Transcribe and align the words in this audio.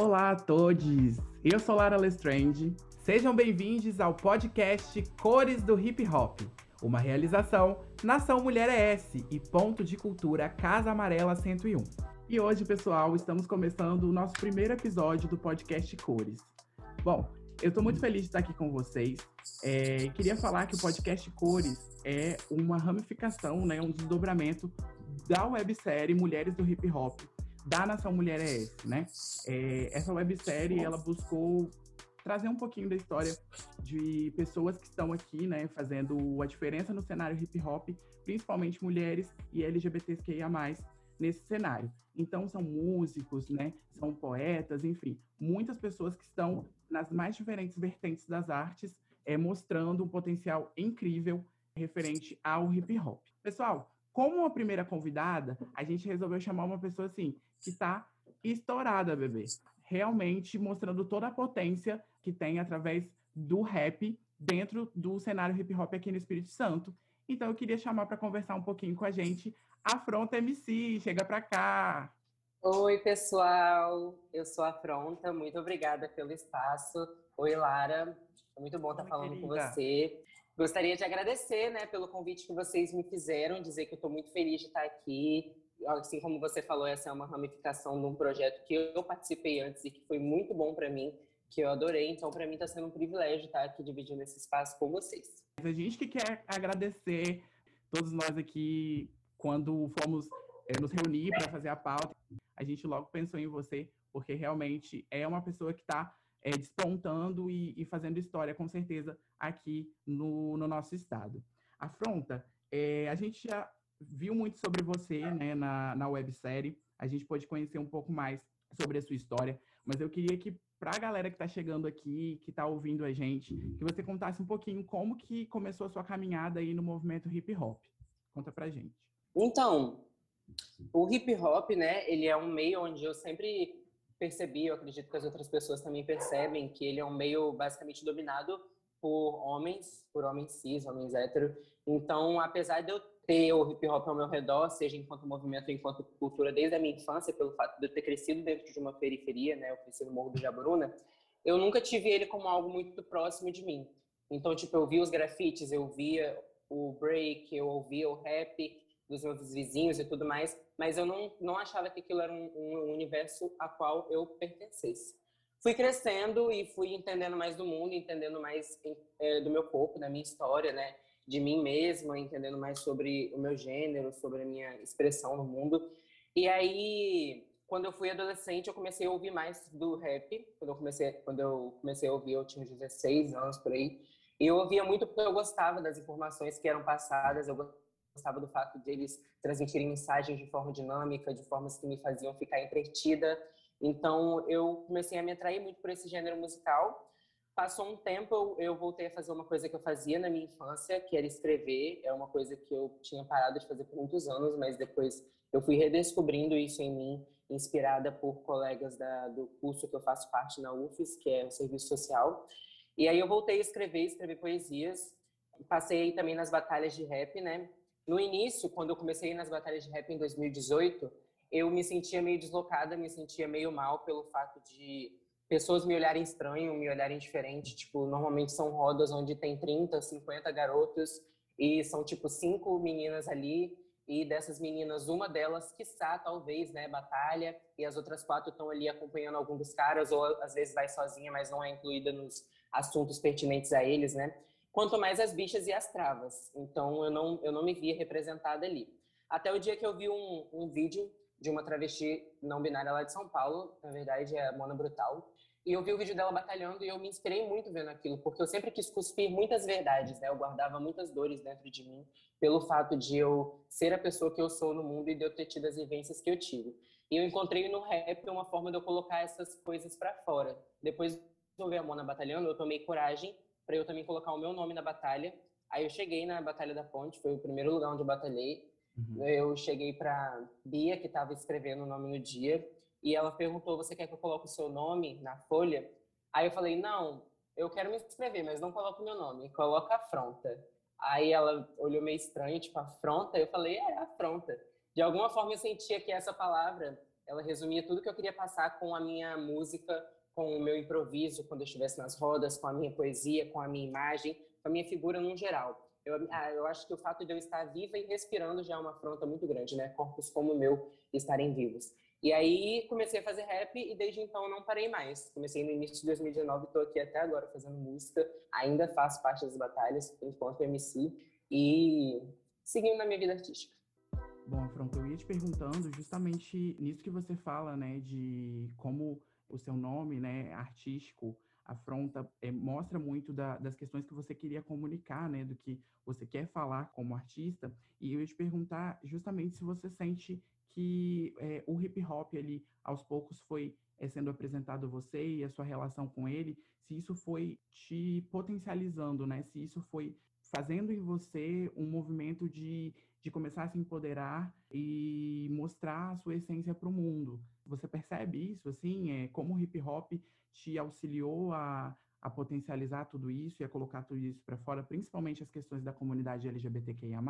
Olá 0.00 0.30
a 0.30 0.36
todos! 0.36 1.16
Eu 1.42 1.58
sou 1.58 1.74
Lara 1.74 1.96
Lestrande. 1.96 2.72
Sejam 3.02 3.34
bem-vindos 3.34 3.98
ao 3.98 4.14
podcast 4.14 5.02
Cores 5.20 5.60
do 5.60 5.76
Hip 5.76 6.06
Hop, 6.08 6.40
uma 6.80 7.00
realização 7.00 7.80
Nação 8.04 8.38
Mulher 8.38 8.68
ES 8.70 9.24
e 9.28 9.40
Ponto 9.40 9.82
de 9.82 9.96
Cultura 9.96 10.48
Casa 10.48 10.92
Amarela 10.92 11.34
101. 11.34 11.82
E 12.28 12.38
hoje, 12.38 12.64
pessoal, 12.64 13.16
estamos 13.16 13.44
começando 13.44 14.04
o 14.04 14.12
nosso 14.12 14.34
primeiro 14.34 14.72
episódio 14.72 15.28
do 15.28 15.36
podcast 15.36 15.96
Cores. 15.96 16.40
Bom, 17.02 17.28
eu 17.60 17.70
estou 17.70 17.82
muito 17.82 17.98
feliz 17.98 18.20
de 18.20 18.28
estar 18.28 18.38
aqui 18.38 18.54
com 18.54 18.70
vocês. 18.70 19.18
É, 19.64 20.10
queria 20.10 20.36
falar 20.36 20.66
que 20.66 20.76
o 20.76 20.78
podcast 20.80 21.28
Cores 21.32 21.76
é 22.04 22.36
uma 22.48 22.78
ramificação, 22.78 23.66
né, 23.66 23.80
um 23.82 23.90
desdobramento 23.90 24.70
da 25.28 25.44
websérie 25.44 26.14
Mulheres 26.14 26.54
do 26.54 26.64
Hip 26.64 26.88
Hop, 26.88 27.20
da 27.66 27.86
Nação 27.86 28.12
Mulher 28.12 28.40
ES, 28.40 28.74
né? 28.84 29.06
É, 29.46 29.90
essa 29.92 30.12
websérie, 30.12 30.80
ela 30.80 30.96
buscou 30.96 31.70
trazer 32.22 32.48
um 32.48 32.56
pouquinho 32.56 32.88
da 32.88 32.96
história 32.96 33.34
de 33.82 34.32
pessoas 34.36 34.76
que 34.76 34.84
estão 34.84 35.12
aqui, 35.12 35.46
né, 35.46 35.66
fazendo 35.68 36.42
a 36.42 36.46
diferença 36.46 36.92
no 36.92 37.02
cenário 37.02 37.38
hip 37.42 37.58
hop, 37.60 37.88
principalmente 38.24 38.82
mulheres 38.82 39.34
e 39.52 39.64
LGBTQIA+, 39.64 40.48
nesse 41.18 41.40
cenário. 41.46 41.90
Então, 42.14 42.46
são 42.46 42.60
músicos, 42.62 43.48
né, 43.48 43.72
são 43.98 44.14
poetas, 44.14 44.84
enfim, 44.84 45.18
muitas 45.40 45.78
pessoas 45.78 46.14
que 46.16 46.24
estão 46.24 46.68
nas 46.90 47.10
mais 47.10 47.36
diferentes 47.36 47.78
vertentes 47.78 48.26
das 48.26 48.50
artes, 48.50 48.94
é, 49.24 49.36
mostrando 49.36 50.04
um 50.04 50.08
potencial 50.08 50.72
incrível 50.76 51.44
referente 51.74 52.38
ao 52.42 52.72
hip 52.72 52.98
hop. 52.98 53.22
Pessoal, 53.42 53.90
como 54.12 54.36
uma 54.36 54.50
primeira 54.50 54.84
convidada, 54.84 55.58
a 55.74 55.84
gente 55.84 56.06
resolveu 56.08 56.40
chamar 56.40 56.64
uma 56.64 56.78
pessoa 56.78 57.06
assim, 57.06 57.36
que 57.60 57.70
está 57.70 58.06
estourada, 58.42 59.16
bebê. 59.16 59.44
Realmente 59.84 60.58
mostrando 60.58 61.04
toda 61.04 61.28
a 61.28 61.30
potência 61.30 62.02
que 62.22 62.32
tem 62.32 62.58
através 62.58 63.08
do 63.34 63.62
rap 63.62 64.18
dentro 64.38 64.90
do 64.94 65.18
cenário 65.18 65.56
hip 65.58 65.74
hop 65.74 65.94
aqui 65.94 66.10
no 66.10 66.18
Espírito 66.18 66.50
Santo. 66.50 66.94
Então 67.28 67.48
eu 67.48 67.54
queria 67.54 67.78
chamar 67.78 68.06
para 68.06 68.16
conversar 68.16 68.54
um 68.54 68.62
pouquinho 68.62 68.94
com 68.94 69.04
a 69.04 69.10
gente 69.10 69.54
a 69.84 69.98
Fronta 69.98 70.36
MC. 70.38 71.00
Chega 71.00 71.24
para 71.24 71.40
cá. 71.40 72.12
Oi, 72.62 72.98
pessoal. 72.98 74.14
Eu 74.32 74.44
sou 74.44 74.64
a 74.64 74.72
Fronta. 74.72 75.32
Muito 75.32 75.58
obrigada 75.58 76.08
pelo 76.08 76.32
espaço. 76.32 76.98
Oi, 77.36 77.54
Lara. 77.54 78.18
Muito 78.58 78.78
bom 78.78 78.90
estar 78.90 79.04
falando 79.04 79.30
querida. 79.30 79.46
com 79.46 79.54
você. 79.54 80.22
Gostaria 80.58 80.96
de 80.96 81.04
agradecer, 81.04 81.70
né, 81.70 81.86
pelo 81.86 82.08
convite 82.08 82.44
que 82.44 82.52
vocês 82.52 82.92
me 82.92 83.04
fizeram, 83.04 83.62
dizer 83.62 83.86
que 83.86 83.94
eu 83.94 83.96
estou 83.96 84.10
muito 84.10 84.32
feliz 84.32 84.60
de 84.60 84.66
estar 84.66 84.82
aqui. 84.82 85.54
Assim 85.86 86.18
como 86.18 86.40
você 86.40 86.60
falou, 86.60 86.84
essa 86.84 87.10
é 87.10 87.12
uma 87.12 87.26
ramificação 87.26 88.00
de 88.00 88.04
um 88.04 88.14
projeto 88.16 88.66
que 88.66 88.74
eu 88.74 89.04
participei 89.04 89.60
antes 89.60 89.84
e 89.84 89.90
que 89.92 90.00
foi 90.00 90.18
muito 90.18 90.52
bom 90.52 90.74
para 90.74 90.90
mim, 90.90 91.16
que 91.48 91.60
eu 91.60 91.68
adorei. 91.68 92.10
Então, 92.10 92.28
para 92.32 92.44
mim 92.44 92.54
está 92.54 92.66
sendo 92.66 92.88
um 92.88 92.90
privilégio 92.90 93.46
estar 93.46 93.62
aqui 93.62 93.84
dividindo 93.84 94.20
esse 94.20 94.36
espaço 94.36 94.76
com 94.80 94.90
vocês. 94.90 95.28
A 95.62 95.70
gente 95.70 95.96
que 95.96 96.08
quer 96.08 96.42
agradecer 96.48 97.40
todos 97.88 98.10
nós 98.10 98.36
aqui 98.36 99.08
quando 99.36 99.88
fomos 100.02 100.28
é, 100.66 100.80
nos 100.80 100.90
reunir 100.90 101.30
para 101.38 101.52
fazer 101.52 101.68
a 101.68 101.76
pauta, 101.76 102.10
a 102.56 102.64
gente 102.64 102.84
logo 102.84 103.06
pensou 103.06 103.38
em 103.38 103.46
você, 103.46 103.88
porque 104.12 104.34
realmente 104.34 105.06
é 105.08 105.24
uma 105.24 105.40
pessoa 105.40 105.72
que 105.72 105.82
está 105.82 106.12
é, 106.42 106.50
despontando 106.50 107.50
e, 107.50 107.74
e, 107.76 107.84
fazendo 107.84 108.18
história, 108.18 108.54
com 108.54 108.68
certeza, 108.68 109.18
aqui 109.38 109.92
no, 110.06 110.56
no 110.56 110.68
nosso 110.68 110.94
estado. 110.94 111.42
Afronta, 111.78 112.44
é, 112.70 113.08
a 113.08 113.14
gente 113.14 113.46
já 113.46 113.70
viu 114.00 114.34
muito 114.34 114.58
sobre 114.58 114.82
você 114.82 115.30
né, 115.30 115.54
na, 115.54 115.94
na 115.96 116.08
websérie, 116.08 116.78
a 116.98 117.06
gente 117.06 117.24
pode 117.24 117.46
conhecer 117.46 117.78
um 117.78 117.86
pouco 117.86 118.12
mais 118.12 118.40
sobre 118.80 118.98
a 118.98 119.02
sua 119.02 119.16
história, 119.16 119.60
mas 119.84 120.00
eu 120.00 120.10
queria 120.10 120.36
que, 120.36 120.56
para 120.78 120.94
a 120.94 120.98
galera 120.98 121.30
que 121.30 121.34
está 121.34 121.48
chegando 121.48 121.86
aqui, 121.86 122.40
que 122.44 122.50
está 122.50 122.66
ouvindo 122.66 123.04
a 123.04 123.12
gente, 123.12 123.56
que 123.56 123.84
você 123.84 124.02
contasse 124.02 124.40
um 124.40 124.46
pouquinho 124.46 124.84
como 124.84 125.16
que 125.16 125.46
começou 125.46 125.86
a 125.86 125.90
sua 125.90 126.04
caminhada 126.04 126.60
aí 126.60 126.74
no 126.74 126.82
movimento 126.82 127.28
hip 127.28 127.54
hop. 127.54 127.80
Conta 128.34 128.52
pra 128.52 128.68
gente. 128.68 128.94
Então, 129.34 130.04
o 130.92 131.12
hip 131.12 131.34
hop, 131.36 131.70
né, 131.70 132.08
ele 132.10 132.26
é 132.26 132.36
um 132.36 132.52
meio 132.52 132.82
onde 132.82 133.04
eu 133.04 133.14
sempre 133.14 133.77
percebi, 134.18 134.66
eu 134.66 134.74
acredito 134.74 135.10
que 135.10 135.16
as 135.16 135.24
outras 135.24 135.48
pessoas 135.48 135.80
também 135.80 136.04
percebem, 136.04 136.68
que 136.68 136.84
ele 136.84 137.00
é 137.00 137.04
um 137.04 137.14
meio 137.14 137.52
basicamente 137.52 138.04
dominado 138.04 138.60
por 139.00 139.40
homens, 139.44 140.04
por 140.12 140.24
homens 140.24 140.52
cis, 140.52 140.84
homens 140.86 141.14
héteros. 141.14 141.56
Então, 141.86 142.40
apesar 142.40 142.80
de 142.80 142.90
eu 142.90 143.00
ter 143.26 143.52
o 143.52 143.70
hip 143.70 143.86
hop 143.86 144.08
ao 144.08 144.14
meu 144.14 144.26
redor, 144.26 144.70
seja 144.70 144.96
enquanto 144.96 145.26
movimento, 145.26 145.70
enquanto 145.70 146.02
cultura, 146.18 146.52
desde 146.52 146.74
a 146.74 146.78
minha 146.78 146.96
infância, 146.96 147.32
pelo 147.32 147.52
fato 147.52 147.78
de 147.78 147.86
eu 147.86 147.92
ter 147.92 148.02
crescido 148.02 148.42
dentro 148.42 148.72
de 148.72 148.78
uma 148.78 148.92
periferia, 148.92 149.54
né, 149.54 149.70
eu 149.70 149.76
cresci 149.76 150.04
no 150.04 150.12
Morro 150.12 150.30
do 150.30 150.40
Jaburuna, 150.40 150.94
eu 151.44 151.56
nunca 151.56 151.80
tive 151.80 152.08
ele 152.08 152.26
como 152.26 152.48
algo 152.48 152.68
muito 152.68 153.02
próximo 153.02 153.52
de 153.52 153.62
mim. 153.62 153.88
Então, 154.30 154.54
tipo, 154.54 154.76
eu 154.76 154.86
via 154.86 155.02
os 155.02 155.10
grafites, 155.10 155.72
eu 155.72 155.86
via 155.86 156.38
o 156.68 156.92
break, 156.92 157.54
eu 157.54 157.66
ouvia 157.66 158.08
o 158.08 158.14
rap, 158.14 158.78
dos 159.08 159.22
meus 159.22 159.52
vizinhos 159.52 159.98
e 159.98 160.04
tudo 160.04 160.24
mais, 160.24 160.58
mas 160.76 160.98
eu 160.98 161.06
não, 161.06 161.32
não 161.40 161.56
achava 161.56 161.88
que 161.88 162.00
aquilo 162.00 162.20
era 162.20 162.32
um, 162.32 162.52
um 162.54 162.92
universo 162.92 163.50
a 163.58 163.68
qual 163.68 164.06
eu 164.10 164.26
pertencesse. 164.26 165.16
Fui 165.60 165.74
crescendo 165.74 166.52
e 166.52 166.66
fui 166.66 166.94
entendendo 166.94 167.36
mais 167.36 167.56
do 167.56 167.64
mundo, 167.64 167.92
entendendo 167.92 168.40
mais 168.40 168.78
é, 169.20 169.40
do 169.40 169.50
meu 169.50 169.64
corpo, 169.64 169.98
da 169.98 170.08
minha 170.08 170.22
história, 170.22 170.72
né? 170.72 170.94
De 171.26 171.40
mim 171.40 171.62
mesma, 171.62 172.18
entendendo 172.18 172.56
mais 172.56 172.78
sobre 172.78 173.32
o 173.34 173.38
meu 173.38 173.56
gênero, 173.56 174.12
sobre 174.12 174.42
a 174.42 174.44
minha 174.44 174.76
expressão 174.80 175.36
no 175.36 175.44
mundo. 175.44 175.90
E 176.34 176.48
aí, 176.48 177.44
quando 177.66 177.86
eu 177.86 177.92
fui 177.92 178.08
adolescente, 178.08 178.68
eu 178.68 178.74
comecei 178.74 179.06
a 179.06 179.10
ouvir 179.10 179.32
mais 179.32 179.68
do 179.72 179.96
rap. 179.96 180.46
Quando 180.58 180.70
eu 180.70 180.76
comecei, 180.76 181.12
quando 181.24 181.40
eu 181.40 181.76
comecei 181.80 182.08
a 182.08 182.12
ouvir, 182.12 182.34
eu 182.34 182.46
tinha 182.46 182.64
16 182.64 183.34
anos 183.34 183.58
por 183.58 183.72
aí. 183.72 184.00
E 184.38 184.46
eu 184.46 184.56
ouvia 184.56 184.84
muito 184.84 185.06
porque 185.06 185.20
eu 185.20 185.32
gostava 185.32 185.82
das 185.82 185.98
informações 185.98 186.58
que 186.58 186.68
eram 186.68 186.84
passadas, 186.84 187.48
eu 187.48 187.56
gostava 188.18 188.40
do 188.40 188.48
fato 188.48 188.78
de 188.80 188.90
eles 188.90 189.24
transmitirem 189.40 189.88
mensagens 189.88 190.38
de 190.38 190.46
forma 190.50 190.72
dinâmica, 190.72 191.32
de 191.32 191.44
formas 191.44 191.78
que 191.78 191.86
me 191.86 191.96
faziam 191.98 192.34
ficar 192.34 192.60
entretida. 192.60 193.40
Então, 193.80 194.44
eu 194.50 194.84
comecei 194.88 195.16
a 195.18 195.22
me 195.22 195.32
atrair 195.32 195.60
muito 195.60 195.80
por 195.80 195.90
esse 195.90 196.08
gênero 196.08 196.36
musical. 196.36 197.06
Passou 197.54 197.92
um 197.92 197.96
tempo, 197.96 198.56
eu 198.58 198.76
voltei 198.76 199.06
a 199.06 199.10
fazer 199.10 199.32
uma 199.32 199.44
coisa 199.44 199.68
que 199.68 199.74
eu 199.74 199.80
fazia 199.80 200.18
na 200.18 200.28
minha 200.28 200.44
infância, 200.44 201.00
que 201.00 201.16
era 201.16 201.26
escrever. 201.26 202.00
É 202.04 202.12
uma 202.12 202.26
coisa 202.26 202.56
que 202.56 202.74
eu 202.74 202.98
tinha 203.02 203.24
parado 203.24 203.58
de 203.58 203.66
fazer 203.66 203.84
por 203.84 203.96
muitos 203.96 204.28
anos, 204.28 204.56
mas 204.58 204.76
depois 204.76 205.24
eu 205.52 205.62
fui 205.62 205.76
redescobrindo 205.76 206.56
isso 206.56 206.82
em 206.82 206.92
mim, 206.92 207.26
inspirada 207.48 208.12
por 208.12 208.42
colegas 208.42 208.96
da, 208.96 209.28
do 209.28 209.46
curso 209.60 209.88
que 209.88 209.96
eu 209.96 210.00
faço 210.00 210.30
parte 210.30 210.60
na 210.60 210.72
UFES, 210.72 211.16
que 211.16 211.30
é 211.30 211.46
o 211.46 211.50
Serviço 211.50 211.88
Social. 211.88 212.46
E 212.96 213.08
aí 213.08 213.18
eu 213.18 213.28
voltei 213.28 213.58
a 213.58 213.60
escrever, 213.60 214.04
escrever 214.04 214.36
poesias. 214.36 215.12
Passei 215.68 216.12
também 216.12 216.34
nas 216.34 216.50
batalhas 216.50 216.94
de 216.94 217.04
rap, 217.04 217.40
né? 217.40 217.68
No 218.08 218.18
início, 218.18 218.70
quando 218.70 218.88
eu 218.88 218.96
comecei 218.96 219.34
nas 219.34 219.50
batalhas 219.50 219.84
de 219.84 219.90
rap 219.90 220.10
em 220.10 220.16
2018, 220.16 221.12
eu 221.52 221.70
me 221.70 221.84
sentia 221.84 222.22
meio 222.22 222.38
deslocada, 222.38 222.96
me 222.96 223.10
sentia 223.10 223.46
meio 223.46 223.70
mal 223.70 223.98
pelo 223.98 224.24
fato 224.30 224.58
de 224.62 225.12
pessoas 225.46 225.84
me 225.84 225.94
olharem 225.94 226.22
estranho, 226.22 226.72
me 226.72 226.88
olharem 226.88 227.18
diferente. 227.18 227.76
Tipo, 227.76 228.06
normalmente 228.06 228.52
são 228.52 228.70
rodas 228.70 229.12
onde 229.12 229.34
tem 229.34 229.58
30, 229.58 230.00
50 230.00 230.50
garotos 230.52 231.20
e 231.58 231.84
são 231.84 232.02
tipo 232.02 232.30
cinco 232.30 232.78
meninas 232.78 233.28
ali. 233.28 233.76
E 234.06 234.26
dessas 234.26 234.58
meninas, 234.58 235.06
uma 235.06 235.28
delas, 235.28 235.70
quiçá, 235.72 236.18
talvez, 236.18 236.72
né, 236.72 236.88
batalha, 236.88 237.54
e 237.76 237.84
as 237.84 237.94
outras 237.94 238.22
quatro 238.22 238.50
estão 238.50 238.70
ali 238.70 238.88
acompanhando 238.88 239.36
algum 239.36 239.54
dos 239.54 239.74
caras, 239.74 240.10
ou 240.10 240.24
às 240.42 240.54
vezes 240.54 240.72
vai 240.72 240.88
sozinha, 240.88 241.30
mas 241.30 241.50
não 241.50 241.62
é 241.62 241.72
incluída 241.72 242.10
nos 242.10 242.42
assuntos 242.72 243.18
pertinentes 243.18 243.70
a 243.70 243.84
eles, 243.84 244.14
né? 244.14 244.34
Quanto 244.72 244.98
mais 244.98 245.20
as 245.20 245.32
bichas 245.32 245.66
e 245.66 245.72
as 245.72 245.90
travas. 245.92 246.50
Então 246.54 247.04
eu 247.04 247.10
não, 247.10 247.40
eu 247.42 247.52
não 247.52 247.64
me 247.64 247.74
via 247.74 247.96
representada 247.96 248.66
ali. 248.66 248.88
Até 249.28 249.52
o 249.52 249.58
dia 249.58 249.76
que 249.76 249.84
eu 249.84 249.96
vi 249.96 250.08
um, 250.08 250.48
um 250.52 250.68
vídeo 250.68 251.10
de 251.40 251.50
uma 251.50 251.62
travesti 251.62 252.22
não 252.42 252.60
binária 252.60 252.92
lá 252.92 253.02
de 253.02 253.12
São 253.12 253.28
Paulo, 253.28 253.76
na 253.82 253.92
verdade 253.92 254.36
é 254.36 254.50
Mona 254.56 254.74
Brutal, 254.74 255.32
e 255.64 255.72
eu 255.72 255.82
vi 255.82 255.92
o 255.92 255.98
vídeo 255.98 256.16
dela 256.16 256.32
batalhando 256.32 256.82
e 256.82 256.88
eu 256.88 256.98
me 256.98 257.08
inspirei 257.08 257.46
muito 257.46 257.70
vendo 257.70 257.88
aquilo, 257.88 258.18
porque 258.18 258.40
eu 258.40 258.46
sempre 258.46 258.70
quis 258.70 258.88
cuspir 258.88 259.30
muitas 259.30 259.66
verdades, 259.66 260.18
né? 260.18 260.28
Eu 260.28 260.36
guardava 260.36 260.80
muitas 260.80 261.10
dores 261.10 261.42
dentro 261.42 261.70
de 261.70 261.84
mim 261.84 262.06
pelo 262.40 262.62
fato 262.62 262.96
de 262.96 263.18
eu 263.18 263.64
ser 263.68 263.92
a 263.92 263.98
pessoa 263.98 264.34
que 264.34 264.40
eu 264.40 264.48
sou 264.48 264.72
no 264.72 264.82
mundo 264.82 265.10
e 265.10 265.14
de 265.14 265.24
eu 265.24 265.34
ter 265.34 265.44
tido 265.44 265.66
as 265.66 265.76
vivências 265.76 266.20
que 266.20 266.30
eu 266.30 266.38
tive. 266.38 266.74
E 267.10 267.16
eu 267.16 267.24
encontrei 267.24 267.68
no 267.68 267.80
rap 267.80 268.28
uma 268.30 268.44
forma 268.46 268.70
de 268.70 268.76
eu 268.76 268.82
colocar 268.82 269.20
essas 269.20 269.56
coisas 269.62 269.96
para 269.96 270.14
fora. 270.24 270.58
Depois 270.82 271.16
de 271.16 271.22
eu 271.58 271.68
ver 271.68 271.78
a 271.78 271.82
Mona 271.82 272.04
batalhando, 272.04 272.48
eu 272.48 272.56
tomei 272.56 272.80
coragem 272.80 273.36
para 273.68 273.76
eu 273.76 273.84
também 273.84 274.02
colocar 274.02 274.32
o 274.32 274.38
meu 274.38 274.54
nome 274.54 274.72
na 274.72 274.80
batalha. 274.80 275.34
Aí 275.70 275.84
eu 275.84 275.90
cheguei 275.90 276.24
na 276.24 276.40
Batalha 276.40 276.74
da 276.74 276.82
Ponte, 276.82 277.20
foi 277.20 277.34
o 277.34 277.38
primeiro 277.38 277.70
lugar 277.70 277.92
onde 277.92 278.00
eu 278.00 278.06
batalhei. 278.06 278.66
Uhum. 278.96 279.28
Eu 279.28 279.54
cheguei 279.54 279.92
para 279.92 280.48
Bia, 280.64 280.98
que 280.98 281.06
estava 281.06 281.34
escrevendo 281.34 281.82
o 281.82 281.86
nome 281.86 282.08
no 282.08 282.18
dia, 282.18 282.66
e 283.02 283.14
ela 283.14 283.30
perguntou: 283.30 283.76
Você 283.76 283.94
quer 283.94 284.06
que 284.06 284.14
eu 284.14 284.18
coloque 284.18 284.46
o 284.46 284.48
seu 284.48 284.70
nome 284.70 285.20
na 285.20 285.36
folha? 285.42 285.86
Aí 286.32 286.46
eu 286.46 286.50
falei: 286.50 286.80
Não, 286.80 287.26
eu 287.54 287.68
quero 287.68 287.90
me 287.90 287.96
inscrever, 287.96 288.42
mas 288.42 288.58
não 288.58 288.72
coloco 288.72 289.02
o 289.02 289.04
meu 289.04 289.14
nome, 289.14 289.50
coloca 289.50 289.94
afronta. 289.94 290.58
Aí 290.98 291.30
ela 291.30 291.68
olhou 291.76 292.02
meio 292.02 292.16
estranho, 292.16 292.58
tipo, 292.58 292.78
afronta? 292.78 293.38
Eu 293.38 293.48
falei: 293.48 293.76
É, 293.76 293.98
afronta. 293.98 294.58
De 294.96 295.02
alguma 295.02 295.28
forma 295.28 295.52
eu 295.52 295.58
sentia 295.58 296.00
que 296.00 296.10
essa 296.10 296.32
palavra 296.32 296.98
ela 297.26 297.42
resumia 297.42 297.86
tudo 297.86 298.00
que 298.00 298.08
eu 298.08 298.14
queria 298.14 298.32
passar 298.32 298.78
com 298.78 298.94
a 298.94 299.00
minha 299.00 299.36
música, 299.36 299.94
com 300.38 300.56
o 300.56 300.60
meu 300.60 300.76
improviso, 300.76 301.42
quando 301.48 301.62
eu 301.62 301.64
estivesse 301.64 301.98
nas 301.98 302.14
rodas, 302.14 302.56
com 302.56 302.68
a 302.68 302.72
minha 302.72 302.92
poesia, 302.92 303.50
com 303.50 303.60
a 303.60 303.66
minha 303.66 303.84
imagem, 303.84 304.34
com 304.62 304.68
a 304.68 304.70
minha 304.70 304.84
figura 304.84 305.20
no 305.20 305.36
geral. 305.36 305.90
Eu, 306.06 306.28
ah, 306.30 306.52
eu 306.52 306.64
acho 306.64 306.86
que 306.86 306.94
o 306.94 306.96
fato 306.96 307.26
de 307.26 307.32
eu 307.32 307.38
estar 307.38 307.64
viva 307.72 307.98
e 307.98 308.06
respirando 308.06 308.62
já 308.62 308.74
é 308.74 308.78
uma 308.78 308.92
afronta 308.92 309.26
muito 309.26 309.48
grande, 309.48 309.74
né? 309.74 309.88
Corpos 309.96 310.30
como 310.30 310.52
o 310.52 310.56
meu 310.56 310.92
estarem 311.12 311.52
vivos. 311.54 311.92
E 312.22 312.32
aí 312.32 312.86
comecei 312.88 313.18
a 313.18 313.22
fazer 313.24 313.42
rap 313.42 313.76
e 313.76 313.96
desde 313.96 314.20
então 314.20 314.48
não 314.48 314.62
parei 314.62 314.88
mais. 314.88 315.28
Comecei 315.34 315.64
no 315.64 315.70
início 315.70 315.96
de 315.96 316.06
2019 316.06 316.62
e 316.62 316.66
estou 316.68 316.82
aqui 316.82 317.00
até 317.00 317.18
agora 317.18 317.48
fazendo 317.48 317.76
música. 317.76 318.24
Ainda 318.54 318.86
faço 318.86 319.20
parte 319.20 319.44
das 319.44 319.56
batalhas 319.56 320.16
enquanto 320.22 320.60
MC 320.60 321.12
e 321.50 322.22
seguindo 322.62 322.96
na 322.96 323.04
minha 323.04 323.18
vida 323.18 323.32
artística. 323.32 323.74
Bom, 324.46 324.62
Afronto, 324.62 325.00
eu 325.00 325.06
ia 325.08 325.16
te 325.16 325.26
perguntando 325.26 325.92
justamente 325.94 326.76
nisso 326.78 327.02
que 327.02 327.10
você 327.10 327.36
fala, 327.36 327.76
né, 327.76 327.98
de 327.98 328.70
como 328.76 329.20
o 329.48 329.58
seu 329.58 329.76
nome, 329.76 330.20
né, 330.20 330.52
artístico, 330.52 331.36
afronta, 331.64 332.28
é, 332.40 332.50
mostra 332.50 332.98
muito 332.98 333.32
da, 333.32 333.58
das 333.58 333.74
questões 333.74 334.06
que 334.06 334.14
você 334.14 334.34
queria 334.34 334.62
comunicar, 334.62 335.28
né, 335.28 335.44
do 335.44 335.54
que 335.54 335.80
você 336.04 336.26
quer 336.26 336.46
falar 336.48 336.86
como 336.92 337.14
artista. 337.14 337.72
E 338.00 338.12
eu 338.12 338.20
ia 338.20 338.26
te 338.26 338.34
perguntar 338.34 338.98
justamente 339.04 339.56
se 339.56 339.64
você 339.64 339.90
sente 339.90 340.42
que 340.70 341.34
é, 341.38 341.62
o 341.66 341.80
hip 341.80 342.02
hop 342.04 342.34
ali, 342.34 342.64
aos 342.82 343.02
poucos, 343.02 343.40
foi 343.40 343.76
é, 343.98 344.08
sendo 344.08 344.30
apresentado 344.30 344.86
a 344.86 344.88
você 344.88 345.36
e 345.36 345.44
a 345.44 345.50
sua 345.50 345.64
relação 345.64 346.08
com 346.08 346.28
ele, 346.28 346.56
se 346.80 346.96
isso 346.96 347.14
foi 347.14 347.58
te 347.70 348.26
potencializando, 348.30 349.26
né, 349.26 349.42
se 349.42 349.62
isso 349.62 349.80
foi 349.82 350.16
fazendo 350.40 350.90
em 350.90 351.00
você 351.00 351.70
um 351.76 351.86
movimento 351.86 352.48
de, 352.48 352.94
de 353.22 353.30
começar 353.30 353.64
a 353.64 353.68
se 353.68 353.78
empoderar 353.78 354.54
e 354.70 355.48
mostrar 355.50 356.12
a 356.12 356.16
sua 356.16 356.34
essência 356.34 356.74
para 356.74 356.88
o 356.88 356.92
mundo. 356.92 357.42
Você 357.68 357.86
percebe 357.86 358.52
isso, 358.52 358.68
assim, 358.68 359.10
é, 359.10 359.28
como 359.28 359.54
o 359.54 359.60
hip 359.60 359.80
hop 359.80 360.12
te 360.52 360.78
auxiliou 360.78 361.52
a, 361.52 361.96
a 362.20 362.30
potencializar 362.30 363.04
tudo 363.06 363.30
isso 363.30 363.62
e 363.62 363.64
a 363.64 363.68
colocar 363.68 364.02
tudo 364.02 364.20
isso 364.20 364.42
para 364.44 364.56
fora, 364.58 364.82
principalmente 364.82 365.42
as 365.42 365.50
questões 365.50 365.84
da 365.84 365.92
comunidade 365.92 366.48
LGBTQIA+. 366.48 367.20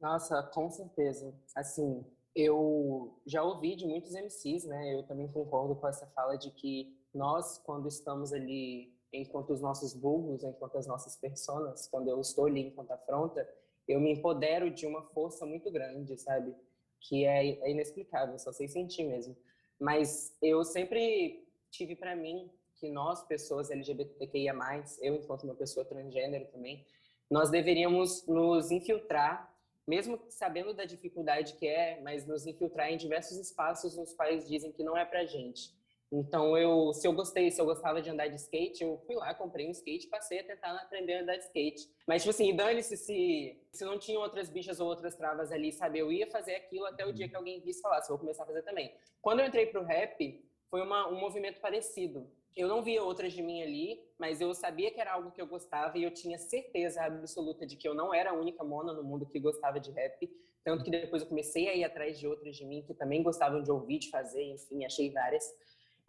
Nossa, 0.00 0.42
com 0.54 0.70
certeza. 0.70 1.34
Assim, 1.54 2.04
eu 2.34 3.20
já 3.26 3.42
ouvi 3.42 3.76
de 3.76 3.86
muitos 3.86 4.14
MCs, 4.14 4.64
né? 4.64 4.94
Eu 4.94 5.02
também 5.04 5.28
concordo 5.28 5.74
com 5.74 5.86
essa 5.86 6.06
fala 6.08 6.36
de 6.36 6.50
que 6.50 6.96
nós, 7.12 7.58
quando 7.58 7.88
estamos 7.88 8.32
ali 8.32 8.94
enquanto 9.12 9.52
os 9.52 9.60
nossos 9.60 9.92
vulgos, 9.94 10.44
enquanto 10.44 10.78
as 10.78 10.86
nossas 10.86 11.16
personas, 11.16 11.88
quando 11.88 12.08
eu 12.08 12.20
estou 12.20 12.46
ali 12.46 12.60
enquanto 12.60 12.92
afronta, 12.92 13.48
eu 13.88 14.00
me 14.00 14.12
empodero 14.12 14.70
de 14.70 14.86
uma 14.86 15.02
força 15.02 15.44
muito 15.44 15.70
grande, 15.70 16.16
sabe? 16.16 16.54
Que 17.00 17.24
é, 17.24 17.58
é 17.60 17.70
inexplicável, 17.70 18.38
só 18.38 18.52
sei 18.52 18.68
sentir 18.68 19.04
mesmo. 19.04 19.36
Mas 19.80 20.36
eu 20.42 20.62
sempre 20.62 21.48
tive 21.70 21.96
para 21.96 22.14
mim 22.14 22.50
que 22.76 22.90
nós, 22.90 23.22
pessoas 23.26 23.70
LGBTQIA+, 23.70 24.54
eu 25.00 25.14
enquanto 25.14 25.44
uma 25.44 25.54
pessoa 25.54 25.84
transgênero 25.84 26.46
também, 26.46 26.86
nós 27.30 27.50
deveríamos 27.50 28.26
nos 28.26 28.70
infiltrar, 28.70 29.54
mesmo 29.86 30.20
sabendo 30.28 30.74
da 30.74 30.84
dificuldade 30.84 31.54
que 31.54 31.66
é, 31.66 32.00
mas 32.02 32.26
nos 32.26 32.46
infiltrar 32.46 32.90
em 32.90 32.96
diversos 32.96 33.38
espaços 33.38 33.96
nos 33.96 34.12
quais 34.12 34.46
dizem 34.48 34.72
que 34.72 34.84
não 34.84 34.96
é 34.96 35.04
pra 35.04 35.24
gente. 35.24 35.74
Então, 36.12 36.58
eu, 36.58 36.92
se 36.92 37.06
eu 37.06 37.12
gostei, 37.12 37.50
se 37.52 37.60
eu 37.60 37.64
gostava 37.64 38.02
de 38.02 38.10
andar 38.10 38.26
de 38.26 38.34
skate, 38.34 38.82
eu 38.82 38.98
fui 39.06 39.14
lá, 39.14 39.32
comprei 39.32 39.68
um 39.68 39.70
skate 39.70 40.06
e 40.06 40.10
passei 40.10 40.40
a 40.40 40.44
tentar 40.44 40.74
aprender 40.74 41.14
a 41.14 41.22
andar 41.22 41.36
de 41.36 41.44
skate. 41.44 41.88
Mas, 42.06 42.22
tipo 42.22 42.30
assim, 42.30 42.54
dane-se 42.54 42.96
se, 42.96 43.62
se 43.70 43.84
não 43.84 43.96
tinha 43.96 44.18
outras 44.18 44.50
bichas 44.50 44.80
ou 44.80 44.88
outras 44.88 45.14
travas 45.14 45.52
ali, 45.52 45.72
sabe? 45.72 46.00
Eu 46.00 46.10
ia 46.10 46.28
fazer 46.28 46.56
aquilo 46.56 46.84
até 46.86 47.06
o 47.06 47.12
dia 47.12 47.28
que 47.28 47.36
alguém 47.36 47.60
visse 47.60 47.80
falar, 47.80 48.02
se 48.02 48.08
vou 48.08 48.18
começar 48.18 48.42
a 48.42 48.46
fazer 48.46 48.62
também. 48.62 48.92
Quando 49.22 49.40
eu 49.40 49.46
entrei 49.46 49.66
pro 49.66 49.84
rap, 49.84 50.44
foi 50.68 50.82
uma, 50.82 51.08
um 51.08 51.18
movimento 51.20 51.60
parecido. 51.60 52.28
Eu 52.56 52.66
não 52.66 52.82
via 52.82 53.02
outras 53.02 53.32
de 53.32 53.42
mim 53.42 53.62
ali, 53.62 54.02
mas 54.18 54.40
eu 54.40 54.52
sabia 54.52 54.90
que 54.90 55.00
era 55.00 55.12
algo 55.12 55.30
que 55.30 55.40
eu 55.40 55.46
gostava 55.46 55.96
e 55.96 56.02
eu 56.02 56.10
tinha 56.10 56.36
certeza 56.38 57.02
absoluta 57.02 57.64
de 57.64 57.76
que 57.76 57.86
eu 57.86 57.94
não 57.94 58.12
era 58.12 58.30
a 58.30 58.34
única 58.34 58.64
mona 58.64 58.92
no 58.92 59.04
mundo 59.04 59.26
que 59.26 59.38
gostava 59.38 59.78
de 59.78 59.92
rap. 59.92 60.28
Tanto 60.64 60.84
que 60.84 60.90
depois 60.90 61.22
eu 61.22 61.28
comecei 61.28 61.68
a 61.68 61.74
ir 61.74 61.84
atrás 61.84 62.18
de 62.18 62.26
outras 62.26 62.56
de 62.56 62.64
mim 62.64 62.82
que 62.82 62.92
também 62.92 63.22
gostavam 63.22 63.62
de 63.62 63.70
ouvir, 63.70 63.98
de 63.98 64.10
fazer, 64.10 64.42
enfim, 64.42 64.84
achei 64.84 65.10
várias. 65.10 65.44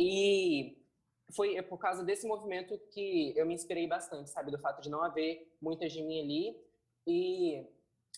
E 0.04 0.84
foi 1.30 1.62
por 1.62 1.78
causa 1.78 2.04
desse 2.04 2.26
movimento 2.26 2.76
que 2.92 3.38
eu 3.38 3.46
me 3.46 3.54
inspirei 3.54 3.86
bastante, 3.86 4.32
sabe? 4.32 4.50
Do 4.50 4.58
fato 4.58 4.82
de 4.82 4.90
não 4.90 5.04
haver 5.04 5.56
muitas 5.62 5.94
de 5.94 6.02
mim 6.02 6.22
ali 6.22 6.58
e 7.06 7.68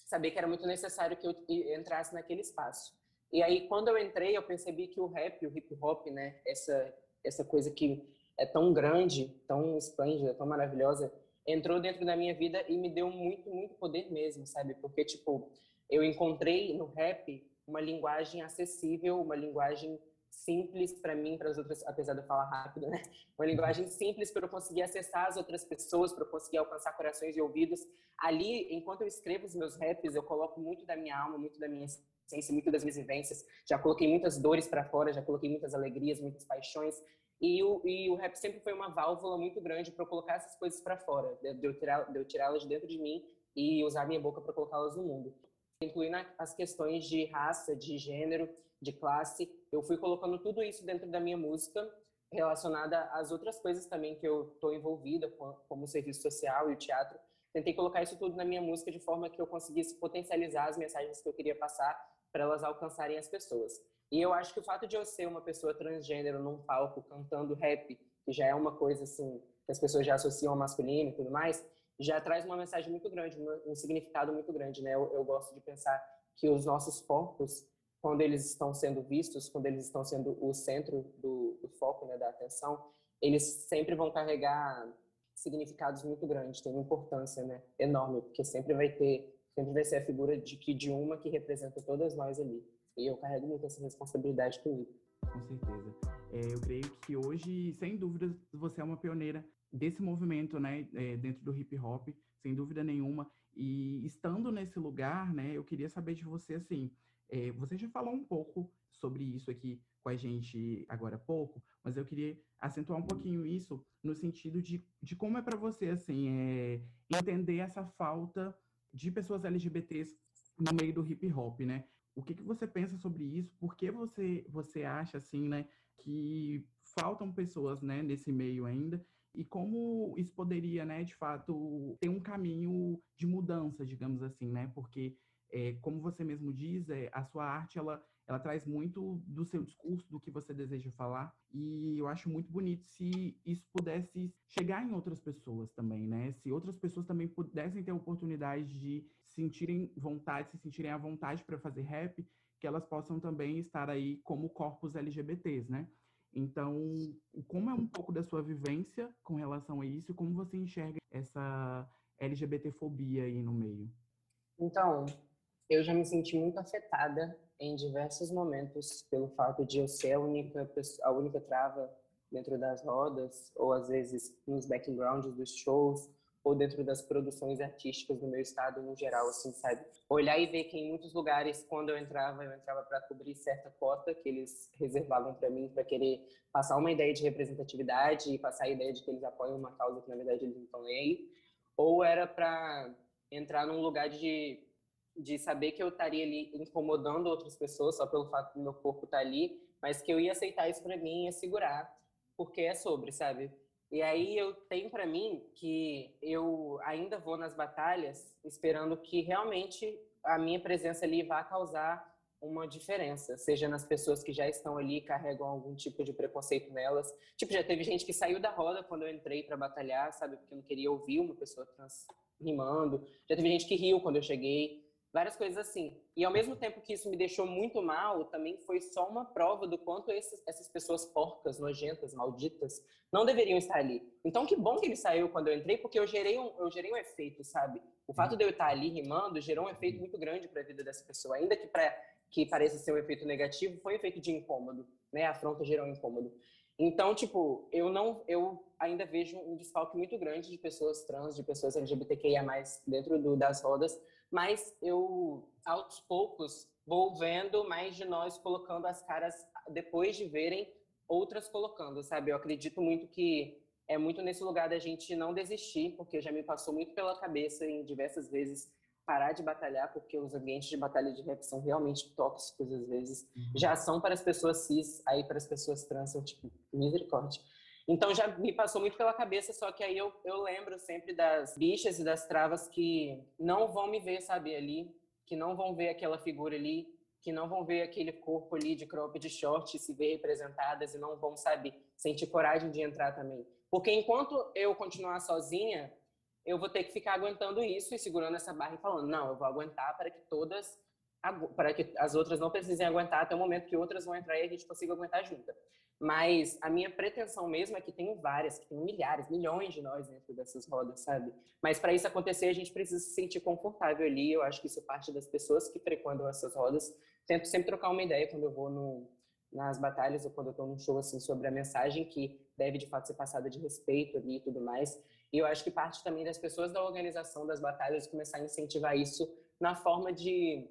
saber 0.05 0.31
que 0.31 0.37
era 0.37 0.47
muito 0.47 0.65
necessário 0.65 1.17
que 1.17 1.27
eu 1.27 1.35
entrasse 1.77 2.13
naquele 2.13 2.39
espaço. 2.39 2.93
E 3.33 3.43
aí, 3.43 3.67
quando 3.67 3.89
eu 3.89 3.97
entrei, 3.97 4.37
eu 4.37 4.43
percebi 4.43 4.87
que 4.87 5.01
o 5.01 5.07
rap, 5.07 5.45
o 5.45 5.57
hip 5.57 5.75
hop, 5.81 6.07
né? 6.07 6.39
Essa, 6.47 6.93
essa 7.21 7.43
coisa 7.43 7.69
que 7.69 8.01
é 8.39 8.45
tão 8.45 8.71
grande, 8.71 9.27
tão 9.45 9.77
esplêndida, 9.77 10.33
tão 10.33 10.47
maravilhosa, 10.47 11.13
entrou 11.45 11.81
dentro 11.81 12.05
da 12.05 12.15
minha 12.15 12.33
vida 12.33 12.63
e 12.69 12.77
me 12.77 12.89
deu 12.89 13.09
muito, 13.09 13.49
muito 13.49 13.75
poder 13.75 14.09
mesmo, 14.09 14.47
sabe? 14.47 14.73
Porque, 14.75 15.03
tipo, 15.03 15.51
eu 15.89 16.01
encontrei 16.01 16.77
no 16.77 16.85
rap 16.85 17.45
uma 17.67 17.81
linguagem 17.81 18.41
acessível, 18.41 19.19
uma 19.19 19.35
linguagem 19.35 19.99
simples 20.33 20.93
para 20.93 21.15
mim, 21.15 21.37
para 21.37 21.49
as 21.49 21.57
outras, 21.57 21.85
apesar 21.85 22.13
de 22.13 22.19
eu 22.19 22.25
falar 22.25 22.45
rápido, 22.45 22.87
né? 22.87 23.01
Uma 23.37 23.45
linguagem 23.45 23.87
simples 23.87 24.31
para 24.31 24.45
eu 24.45 24.49
conseguir 24.49 24.81
acessar 24.81 25.27
as 25.27 25.37
outras 25.37 25.63
pessoas, 25.63 26.11
para 26.11 26.23
eu 26.23 26.29
conseguir 26.29 26.57
alcançar 26.57 26.91
corações 26.93 27.37
e 27.37 27.41
ouvidos. 27.41 27.79
Ali, 28.17 28.73
enquanto 28.73 29.01
eu 29.01 29.07
escrevo 29.07 29.45
os 29.45 29.55
meus 29.55 29.75
raps, 29.75 30.15
eu 30.15 30.23
coloco 30.23 30.59
muito 30.59 30.85
da 30.85 30.95
minha 30.95 31.17
alma, 31.17 31.37
muito 31.37 31.59
da 31.59 31.67
minha 31.67 31.85
essência, 31.85 32.51
muito 32.51 32.71
das 32.71 32.83
minhas 32.83 32.97
vivências. 32.97 33.45
Já 33.65 33.77
coloquei 33.77 34.07
muitas 34.07 34.37
dores 34.37 34.67
para 34.67 34.83
fora, 34.83 35.13
já 35.13 35.21
coloquei 35.21 35.49
muitas 35.49 35.73
alegrias, 35.73 36.19
muitas 36.19 36.43
paixões. 36.43 36.95
E 37.39 37.61
o, 37.63 37.81
e 37.85 38.09
o 38.09 38.15
rap 38.15 38.35
sempre 38.35 38.59
foi 38.61 38.73
uma 38.73 38.89
válvula 38.89 39.37
muito 39.37 39.59
grande 39.61 39.91
para 39.91 40.03
eu 40.03 40.07
colocar 40.07 40.35
essas 40.35 40.55
coisas 40.55 40.81
para 40.81 40.97
fora, 40.97 41.37
de, 41.41 41.53
de 41.53 41.67
eu 41.67 41.73
tirá-las 41.77 42.27
tirá 42.27 42.57
de 42.57 42.67
dentro 42.67 42.87
de 42.87 42.97
mim 42.97 43.23
e 43.55 43.83
usar 43.83 44.07
minha 44.07 44.19
boca 44.19 44.41
para 44.41 44.53
colocá-las 44.53 44.95
no 44.95 45.03
mundo. 45.03 45.35
Incluindo 45.81 46.17
as 46.37 46.53
questões 46.55 47.03
de 47.05 47.25
raça, 47.25 47.75
de 47.75 47.97
gênero, 47.97 48.49
de 48.83 48.93
classe. 48.93 49.49
Eu 49.71 49.81
fui 49.81 49.97
colocando 49.97 50.37
tudo 50.37 50.61
isso 50.61 50.85
dentro 50.85 51.09
da 51.09 51.19
minha 51.19 51.37
música, 51.37 51.89
relacionada 52.31 53.03
às 53.13 53.31
outras 53.31 53.59
coisas 53.59 53.85
também 53.85 54.15
que 54.15 54.27
eu 54.27 54.53
estou 54.53 54.73
envolvida, 54.73 55.29
como 55.67 55.85
o 55.85 55.87
serviço 55.87 56.21
social 56.21 56.69
e 56.69 56.73
o 56.73 56.77
teatro. 56.77 57.17
Tentei 57.53 57.73
colocar 57.73 58.01
isso 58.01 58.17
tudo 58.17 58.35
na 58.35 58.43
minha 58.43 58.61
música 58.61 58.91
de 58.91 58.99
forma 58.99 59.29
que 59.29 59.39
eu 59.39 59.47
conseguisse 59.47 59.95
potencializar 59.99 60.69
as 60.69 60.77
mensagens 60.77 61.21
que 61.21 61.29
eu 61.29 61.33
queria 61.33 61.55
passar 61.55 61.95
para 62.31 62.43
elas 62.43 62.63
alcançarem 62.63 63.17
as 63.17 63.27
pessoas. 63.27 63.73
E 64.11 64.19
eu 64.19 64.33
acho 64.33 64.53
que 64.53 64.59
o 64.59 64.63
fato 64.63 64.87
de 64.87 64.95
eu 64.95 65.05
ser 65.05 65.27
uma 65.27 65.41
pessoa 65.41 65.73
transgênero 65.73 66.39
num 66.39 66.57
palco 66.57 67.03
cantando 67.03 67.53
rap, 67.53 67.95
que 68.25 68.31
já 68.31 68.47
é 68.47 68.55
uma 68.55 68.75
coisa 68.75 69.03
assim 69.03 69.39
que 69.65 69.71
as 69.71 69.79
pessoas 69.79 70.05
já 70.05 70.15
associam 70.15 70.51
ao 70.51 70.59
masculino 70.59 71.11
e 71.11 71.13
tudo 71.13 71.31
mais, 71.31 71.63
já 71.99 72.19
traz 72.19 72.43
uma 72.43 72.57
mensagem 72.57 72.89
muito 72.89 73.09
grande, 73.09 73.37
um 73.65 73.75
significado 73.75 74.33
muito 74.33 74.51
grande, 74.51 74.81
né? 74.81 74.95
Eu, 74.95 75.13
eu 75.13 75.23
gosto 75.23 75.53
de 75.53 75.61
pensar 75.61 76.03
que 76.35 76.49
os 76.49 76.65
nossos 76.65 76.99
corpos 76.99 77.65
quando 78.03 78.19
eles 78.19 78.45
estão 78.45 78.73
sendo 78.73 79.01
vistos, 79.01 79.47
quando 79.47 79.65
eles 79.65 79.85
estão 79.85 80.03
sendo 80.03 80.37
o 80.45 80.53
centro 80.53 81.05
do, 81.19 81.57
do 81.61 81.69
foco, 81.69 82.05
né, 82.05 82.17
da 82.17 82.27
atenção, 82.27 82.91
eles 83.21 83.43
sempre 83.69 83.95
vão 83.95 84.11
carregar 84.11 84.93
significados 85.33 86.03
muito 86.03 86.27
grandes, 86.27 86.59
tem 86.59 86.73
uma 86.73 86.81
importância, 86.81 87.41
né, 87.45 87.63
enorme, 87.79 88.21
porque 88.21 88.43
sempre 88.43 88.73
vai 88.73 88.89
ter, 88.89 89.33
sempre 89.55 89.71
vai 89.71 89.85
ser 89.85 89.95
a 89.95 90.05
figura 90.05 90.37
de 90.37 90.57
que 90.57 90.73
de 90.73 90.91
uma 90.91 91.17
que 91.17 91.29
representa 91.29 91.81
todas 91.81 92.13
nós 92.13 92.37
ali. 92.41 92.61
E 92.97 93.09
eu 93.09 93.15
carrego 93.15 93.47
muito 93.47 93.65
essa 93.65 93.81
responsabilidade 93.81 94.59
comigo. 94.59 94.91
Com 95.21 95.39
certeza. 95.47 95.95
É, 96.33 96.53
eu 96.53 96.59
creio 96.59 96.97
que 97.05 97.15
hoje, 97.15 97.73
sem 97.79 97.95
dúvida, 97.95 98.35
você 98.53 98.81
é 98.81 98.83
uma 98.83 98.97
pioneira 98.97 99.45
desse 99.71 100.01
movimento, 100.01 100.59
né, 100.59 100.85
é, 100.93 101.15
dentro 101.15 101.41
do 101.41 101.57
hip 101.57 101.77
hop, 101.77 102.09
sem 102.41 102.53
dúvida 102.53 102.83
nenhuma. 102.83 103.31
E 103.55 104.05
estando 104.05 104.51
nesse 104.51 104.77
lugar, 104.77 105.33
né, 105.33 105.53
eu 105.53 105.63
queria 105.63 105.89
saber 105.89 106.15
de 106.15 106.25
você, 106.25 106.55
assim, 106.55 106.91
é, 107.29 107.51
você 107.51 107.77
já 107.77 107.89
falou 107.89 108.13
um 108.13 108.23
pouco 108.23 108.71
sobre 108.91 109.23
isso 109.23 109.49
aqui 109.49 109.81
com 110.03 110.09
a 110.09 110.15
gente 110.15 110.85
agora 110.87 111.15
há 111.15 111.19
pouco, 111.19 111.63
mas 111.83 111.97
eu 111.97 112.05
queria 112.05 112.37
acentuar 112.59 112.99
um 112.99 113.05
pouquinho 113.05 113.45
isso 113.45 113.83
no 114.01 114.13
sentido 114.13 114.61
de, 114.61 114.85
de 115.01 115.15
como 115.15 115.37
é 115.37 115.41
para 115.41 115.57
você, 115.57 115.89
assim, 115.89 116.29
é, 116.29 116.81
entender 117.09 117.57
essa 117.57 117.85
falta 117.85 118.55
de 118.93 119.09
pessoas 119.11 119.45
LGBTs 119.45 120.15
no 120.59 120.73
meio 120.79 120.93
do 120.93 121.05
hip 121.05 121.31
hop, 121.33 121.61
né? 121.61 121.85
O 122.15 122.23
que, 122.23 122.35
que 122.35 122.43
você 122.43 122.67
pensa 122.67 122.95
sobre 122.97 123.23
isso? 123.23 123.55
Por 123.57 123.75
que 123.75 123.89
você, 123.89 124.45
você 124.47 124.83
acha, 124.83 125.17
assim, 125.17 125.47
né, 125.47 125.67
que 125.97 126.65
faltam 126.83 127.31
pessoas, 127.31 127.81
né, 127.81 128.03
nesse 128.03 128.31
meio 128.31 128.65
ainda? 128.65 129.03
E 129.33 129.43
como 129.43 130.13
isso 130.17 130.31
poderia, 130.33 130.85
né, 130.85 131.03
de 131.03 131.15
fato, 131.15 131.97
ter 131.99 132.09
um 132.09 132.19
caminho 132.19 133.01
de 133.17 133.25
mudança, 133.25 133.83
digamos 133.83 134.21
assim, 134.21 134.51
né? 134.51 134.71
Porque 134.75 135.17
é, 135.53 135.73
como 135.81 136.01
você 136.01 136.23
mesmo 136.23 136.51
diz, 136.51 136.89
é, 136.89 137.09
a 137.13 137.23
sua 137.23 137.45
arte 137.45 137.77
ela, 137.77 138.03
ela 138.27 138.39
traz 138.39 138.65
muito 138.65 139.21
do 139.27 139.45
seu 139.45 139.63
discurso, 139.63 140.09
do 140.09 140.19
que 140.19 140.31
você 140.31 140.51
deseja 140.51 140.91
falar, 140.91 141.31
e 141.51 141.95
eu 141.99 142.07
acho 142.07 142.27
muito 142.27 142.51
bonito 142.51 142.83
se 142.87 143.39
isso 143.45 143.63
pudesse 143.71 144.33
chegar 144.47 144.83
em 144.83 144.93
outras 144.93 145.19
pessoas 145.19 145.71
também, 145.71 146.07
né? 146.07 146.33
Se 146.33 146.51
outras 146.51 146.75
pessoas 146.75 147.05
também 147.05 147.27
pudessem 147.27 147.83
ter 147.83 147.91
a 147.91 147.95
oportunidade 147.95 148.73
de 148.73 149.05
sentirem 149.23 149.93
vontade, 149.95 150.49
se 150.49 150.57
sentirem 150.57 150.89
à 150.89 150.97
vontade 150.97 151.43
para 151.43 151.59
fazer 151.59 151.83
rap, 151.83 152.27
que 152.59 152.65
elas 152.65 152.85
possam 152.85 153.19
também 153.19 153.59
estar 153.59 153.89
aí 153.89 154.17
como 154.23 154.49
corpos 154.49 154.95
LGBTs, 154.95 155.71
né? 155.71 155.87
Então, 156.33 156.95
como 157.47 157.69
é 157.69 157.73
um 157.75 157.85
pouco 157.85 158.11
da 158.11 158.23
sua 158.23 158.41
vivência 158.41 159.13
com 159.23 159.35
relação 159.35 159.81
a 159.81 159.85
isso? 159.85 160.15
Como 160.15 160.33
você 160.33 160.57
enxerga 160.57 160.97
essa 161.11 161.87
LGBTfobia 162.17 163.25
aí 163.25 163.43
no 163.43 163.53
meio? 163.53 163.91
Então, 164.59 165.05
eu 165.69 165.83
já 165.83 165.93
me 165.93 166.05
senti 166.05 166.37
muito 166.37 166.57
afetada 166.57 167.37
em 167.59 167.75
diversos 167.75 168.31
momentos 168.31 169.05
pelo 169.09 169.29
fato 169.29 169.65
de 169.65 169.79
eu 169.79 169.87
ser 169.87 170.13
a 170.13 170.19
única 170.19 170.69
a 171.03 171.11
única 171.11 171.39
trava 171.39 171.89
dentro 172.31 172.57
das 172.57 172.83
rodas 172.83 173.51
ou 173.55 173.71
às 173.73 173.87
vezes 173.87 174.35
nos 174.45 174.65
backgrounds 174.65 175.33
dos 175.33 175.55
shows 175.55 176.09
ou 176.43 176.53
dentro 176.53 176.83
das 176.83 177.01
produções 177.01 177.61
artísticas 177.61 178.19
do 178.19 178.27
meu 178.27 178.41
estado 178.41 178.81
no 178.81 178.95
geral, 178.97 179.29
assim, 179.29 179.53
sabe? 179.53 179.81
Olhar 180.09 180.37
e 180.37 180.45
ver 180.45 180.65
que 180.65 180.77
em 180.77 180.89
muitos 180.89 181.13
lugares, 181.13 181.65
quando 181.69 181.89
eu 181.89 181.97
entrava, 181.97 182.43
eu 182.43 182.51
entrava 182.53 182.83
para 182.83 182.99
cobrir 183.01 183.33
certa 183.33 183.69
cota 183.79 184.13
que 184.13 184.27
eles 184.27 184.69
reservavam 184.77 185.33
para 185.33 185.49
mim, 185.49 185.69
para 185.69 185.85
querer 185.85 186.21
passar 186.51 186.75
uma 186.75 186.91
ideia 186.91 187.13
de 187.13 187.23
representatividade 187.23 188.33
e 188.33 188.37
passar 188.37 188.65
a 188.65 188.69
ideia 188.69 188.91
de 188.91 189.01
que 189.01 189.09
eles 189.09 189.23
apoiam 189.23 189.55
uma 189.55 189.71
causa 189.71 190.01
que 190.01 190.09
na 190.09 190.17
verdade 190.17 190.43
eles 190.43 190.55
não 190.55 190.65
estão 190.65 190.83
nem 190.83 190.99
aí, 190.99 191.31
ou 191.77 192.03
era 192.03 192.27
para 192.27 192.93
entrar 193.31 193.65
num 193.65 193.79
lugar 193.79 194.09
de 194.09 194.59
de 195.15 195.37
saber 195.37 195.73
que 195.73 195.83
eu 195.83 195.89
estaria 195.89 196.23
ali 196.23 196.51
incomodando 196.55 197.27
outras 197.27 197.55
pessoas 197.55 197.97
só 197.97 198.07
pelo 198.07 198.29
fato 198.29 198.53
do 198.55 198.63
meu 198.63 198.73
corpo 198.73 199.05
estar 199.05 199.17
tá 199.17 199.23
ali, 199.23 199.51
mas 199.81 200.01
que 200.01 200.11
eu 200.11 200.19
ia 200.19 200.31
aceitar 200.31 200.69
isso 200.69 200.81
para 200.81 200.97
mim 200.97 201.25
ia 201.25 201.31
segurar, 201.31 201.91
porque 202.35 202.61
é 202.61 202.73
sobre, 202.73 203.11
sabe? 203.11 203.51
E 203.91 204.01
aí 204.01 204.35
eu 204.35 204.53
tenho 204.69 204.89
para 204.89 205.05
mim 205.05 205.47
que 205.53 206.17
eu 206.21 206.79
ainda 206.83 207.19
vou 207.19 207.37
nas 207.37 207.53
batalhas 207.53 208.35
esperando 208.43 208.97
que 208.97 209.21
realmente 209.21 209.99
a 210.23 210.39
minha 210.39 210.59
presença 210.59 211.05
ali 211.05 211.21
vá 211.21 211.43
causar 211.43 212.11
uma 212.41 212.67
diferença, 212.67 213.37
seja 213.37 213.69
nas 213.69 213.85
pessoas 213.85 214.21
que 214.21 214.33
já 214.33 214.49
estão 214.49 214.77
ali 214.77 214.99
carregam 214.99 215.47
algum 215.47 215.73
tipo 215.75 216.03
de 216.03 216.11
preconceito 216.11 216.73
nelas. 216.73 217.07
Tipo, 217.37 217.53
já 217.53 217.63
teve 217.63 217.83
gente 217.83 218.05
que 218.05 218.11
saiu 218.11 218.39
da 218.39 218.49
roda 218.49 218.83
quando 218.83 219.03
eu 219.03 219.13
entrei 219.13 219.43
para 219.43 219.55
batalhar, 219.55 220.11
sabe, 220.11 220.35
porque 220.37 220.55
não 220.55 220.61
queria 220.61 220.91
ouvir 220.91 221.19
uma 221.19 221.35
pessoa 221.35 221.65
trans 221.65 222.05
rimando. 222.41 223.05
Já 223.29 223.35
teve 223.35 223.47
gente 223.47 223.65
que 223.65 223.75
riu 223.75 224.01
quando 224.01 224.17
eu 224.17 224.21
cheguei 224.21 224.82
várias 225.13 225.35
coisas 225.35 225.57
assim. 225.57 225.95
E 226.17 226.25
ao 226.25 226.33
mesmo 226.33 226.55
tempo 226.55 226.81
que 226.81 226.93
isso 226.93 227.09
me 227.09 227.15
deixou 227.15 227.45
muito 227.45 227.81
mal, 227.81 228.25
também 228.25 228.57
foi 228.57 228.81
só 228.81 229.07
uma 229.07 229.23
prova 229.23 229.67
do 229.67 229.77
quanto 229.77 230.11
esses, 230.11 230.41
essas 230.47 230.67
pessoas 230.67 231.05
porcas, 231.05 231.59
nojentas, 231.59 232.13
malditas, 232.13 232.83
não 233.11 233.23
deveriam 233.23 233.57
estar 233.57 233.77
ali. 233.77 234.01
Então, 234.25 234.45
que 234.45 234.55
bom 234.55 234.79
que 234.79 234.87
ele 234.87 234.95
saiu 234.95 235.29
quando 235.29 235.49
eu 235.49 235.55
entrei, 235.55 235.77
porque 235.77 235.99
eu 235.99 236.07
gerei 236.07 236.39
um, 236.39 236.51
eu 236.57 236.71
gerei 236.71 236.91
um 236.91 236.97
efeito, 236.97 237.43
sabe? 237.43 237.79
O 238.07 238.13
fato 238.13 238.35
de 238.35 238.43
eu 238.43 238.49
estar 238.49 238.67
ali 238.67 238.89
rimando 238.89 239.39
gerou 239.39 239.67
um 239.67 239.69
efeito 239.69 239.99
muito 239.99 240.17
grande 240.17 240.47
para 240.47 240.61
a 240.61 240.65
vida 240.65 240.83
dessa 240.83 241.05
pessoa, 241.05 241.35
ainda 241.35 241.55
que 241.55 241.67
para 241.67 241.95
que 242.31 242.47
pareça 242.47 242.79
ser 242.79 242.91
um 242.91 242.97
efeito 242.97 243.25
negativo, 243.25 243.79
foi 243.81 243.93
um 243.93 243.97
efeito 243.97 244.19
de 244.19 244.31
incômodo, 244.31 244.87
né? 245.11 245.25
A 245.25 245.31
afronta 245.31 245.63
gerou 245.63 245.85
um 245.85 245.91
incômodo. 245.91 246.33
Então, 246.77 247.13
tipo, 247.13 247.67
eu 247.71 247.89
não, 247.89 248.23
eu 248.27 248.63
ainda 248.79 249.05
vejo 249.05 249.37
um 249.37 249.55
desfalque 249.55 249.95
muito 249.97 250.17
grande 250.17 250.49
de 250.49 250.57
pessoas 250.57 251.03
trans, 251.03 251.35
de 251.35 251.43
pessoas 251.43 251.75
LGBTQIA+, 251.75 252.43
dentro 252.85 253.21
do, 253.21 253.35
das 253.35 253.61
rodas, 253.61 253.99
mas 254.31 254.75
eu, 254.81 255.47
aos 255.65 255.99
poucos, 256.01 256.67
vou 256.85 257.15
vendo 257.15 257.63
mais 257.67 257.95
de 257.95 258.05
nós 258.05 258.37
colocando 258.37 258.87
as 258.87 259.01
caras 259.03 259.35
depois 259.69 260.15
de 260.15 260.25
verem 260.25 260.73
outras 261.07 261.47
colocando, 261.47 262.03
sabe? 262.03 262.31
Eu 262.31 262.35
acredito 262.35 262.81
muito 262.81 263.07
que 263.07 263.61
é 263.87 263.97
muito 263.97 264.21
nesse 264.21 264.43
lugar 264.43 264.67
da 264.67 264.79
gente 264.79 265.15
não 265.15 265.33
desistir, 265.33 265.91
porque 265.95 266.21
já 266.21 266.31
me 266.31 266.41
passou 266.41 266.73
muito 266.73 266.93
pela 266.93 267.19
cabeça 267.19 267.65
em 267.65 267.83
diversas 267.83 268.29
vezes 268.29 268.71
parar 269.05 269.33
de 269.33 269.43
batalhar, 269.43 269.91
porque 269.91 270.17
os 270.17 270.33
ambientes 270.33 270.69
de 270.69 270.77
batalha 270.77 271.11
de 271.13 271.21
rap 271.21 271.43
são 271.43 271.61
realmente 271.61 272.09
tóxicos 272.15 272.71
às 272.71 272.87
vezes. 272.87 273.29
Uhum. 273.35 273.51
Já 273.55 273.75
são 273.75 273.99
para 273.99 274.13
as 274.13 274.21
pessoas 274.21 274.65
cis, 274.65 275.01
aí 275.05 275.23
para 275.25 275.37
as 275.37 275.47
pessoas 275.47 275.83
trans 275.83 276.11
são 276.11 276.23
tipo 276.23 276.51
misericórdia. 276.71 277.41
Então 277.87 278.15
já 278.15 278.27
me 278.37 278.53
passou 278.53 278.79
muito 278.79 278.97
pela 278.97 279.13
cabeça, 279.13 279.51
só 279.51 279.71
que 279.71 279.83
aí 279.83 279.97
eu, 279.97 280.13
eu 280.23 280.41
lembro 280.41 280.79
sempre 280.79 281.13
das 281.13 281.57
bichas 281.57 281.99
e 281.99 282.03
das 282.03 282.25
travas 282.27 282.67
que 282.67 283.21
não 283.37 283.73
vão 283.73 283.87
me 283.87 283.99
ver, 283.99 284.21
sabe, 284.21 284.55
ali, 284.55 284.95
que 285.25 285.35
não 285.35 285.55
vão 285.55 285.75
ver 285.75 285.89
aquela 285.89 286.17
figura 286.17 286.55
ali, 286.55 286.87
que 287.21 287.31
não 287.31 287.47
vão 287.49 287.65
ver 287.65 287.81
aquele 287.81 288.11
corpo 288.11 288.55
ali 288.55 288.75
de 288.75 288.85
crop 288.85 289.17
de 289.17 289.29
short 289.29 289.77
se 289.79 289.93
ver 289.93 290.13
representadas 290.13 290.93
e 290.93 290.97
não 290.97 291.17
vão, 291.17 291.35
sabe, 291.35 291.73
sentir 291.95 292.27
coragem 292.27 292.71
de 292.71 292.81
entrar 292.81 293.13
também. 293.13 293.45
Porque 293.69 293.91
enquanto 293.91 294.51
eu 294.55 294.75
continuar 294.75 295.19
sozinha, 295.19 295.91
eu 296.45 296.57
vou 296.57 296.69
ter 296.69 296.83
que 296.83 296.91
ficar 296.91 297.13
aguentando 297.13 297.63
isso 297.63 297.93
e 297.95 297.99
segurando 297.99 298.35
essa 298.35 298.53
barra 298.53 298.75
e 298.75 298.81
falando, 298.81 299.07
não, 299.07 299.29
eu 299.29 299.35
vou 299.35 299.47
aguentar 299.47 299.95
para 299.97 300.09
que 300.09 300.19
todas 300.29 300.77
para 301.55 301.73
que 301.73 301.89
as 301.97 302.15
outras 302.15 302.37
não 302.37 302.51
precisem 302.51 302.85
aguentar 302.85 303.21
até 303.21 303.33
o 303.33 303.37
momento 303.37 303.65
que 303.65 303.77
outras 303.77 304.03
vão 304.03 304.13
entrar 304.13 304.37
e 304.37 304.43
a 304.43 304.47
gente 304.47 304.67
consiga 304.67 304.91
aguentar 304.91 305.23
junto. 305.23 305.53
Mas 305.97 306.57
a 306.61 306.69
minha 306.69 306.89
pretensão 306.89 307.47
mesmo 307.47 307.77
é 307.77 307.81
que 307.81 307.93
tenham 307.93 308.19
várias, 308.19 308.59
que 308.59 308.67
tenham 308.67 308.83
milhares, 308.83 309.29
milhões 309.29 309.73
de 309.73 309.81
nós 309.81 310.05
dentro 310.05 310.33
dessas 310.33 310.67
rodas, 310.67 310.99
sabe? 310.99 311.33
Mas 311.61 311.79
para 311.79 311.93
isso 311.93 312.05
acontecer, 312.05 312.47
a 312.47 312.53
gente 312.53 312.73
precisa 312.73 312.99
se 312.99 313.13
sentir 313.13 313.39
confortável 313.39 314.05
ali. 314.05 314.33
Eu 314.33 314.43
acho 314.43 314.59
que 314.59 314.67
isso 314.67 314.79
é 314.79 314.83
parte 314.83 315.13
das 315.13 315.25
pessoas 315.25 315.69
que 315.69 315.79
frequentam 315.79 316.27
essas 316.27 316.53
rodas. 316.53 316.93
Tento 317.25 317.47
sempre 317.47 317.67
trocar 317.67 317.89
uma 317.89 318.03
ideia 318.03 318.29
quando 318.29 318.43
eu 318.43 318.51
vou 318.51 318.69
no, 318.69 319.09
nas 319.49 319.79
batalhas 319.79 320.25
ou 320.25 320.31
quando 320.31 320.47
eu 320.47 320.51
estou 320.51 320.67
num 320.67 320.77
show 320.77 320.97
assim 320.97 321.21
sobre 321.21 321.47
a 321.47 321.51
mensagem 321.51 322.03
que 322.03 322.37
deve 322.57 322.77
de 322.77 322.89
fato 322.89 323.07
ser 323.07 323.13
passada 323.13 323.49
de 323.49 323.59
respeito 323.59 324.17
ali 324.17 324.37
e 324.37 324.41
tudo 324.41 324.59
mais. 324.59 325.01
E 325.33 325.39
eu 325.39 325.47
acho 325.47 325.63
que 325.63 325.71
parte 325.71 326.03
também 326.03 326.23
das 326.23 326.37
pessoas 326.37 326.71
da 326.71 326.83
organização 326.83 327.45
das 327.47 327.59
batalhas 327.59 328.05
começar 328.05 328.37
a 328.37 328.43
incentivar 328.43 328.95
isso 328.95 329.27
na 329.59 329.75
forma 329.75 330.13
de 330.13 330.69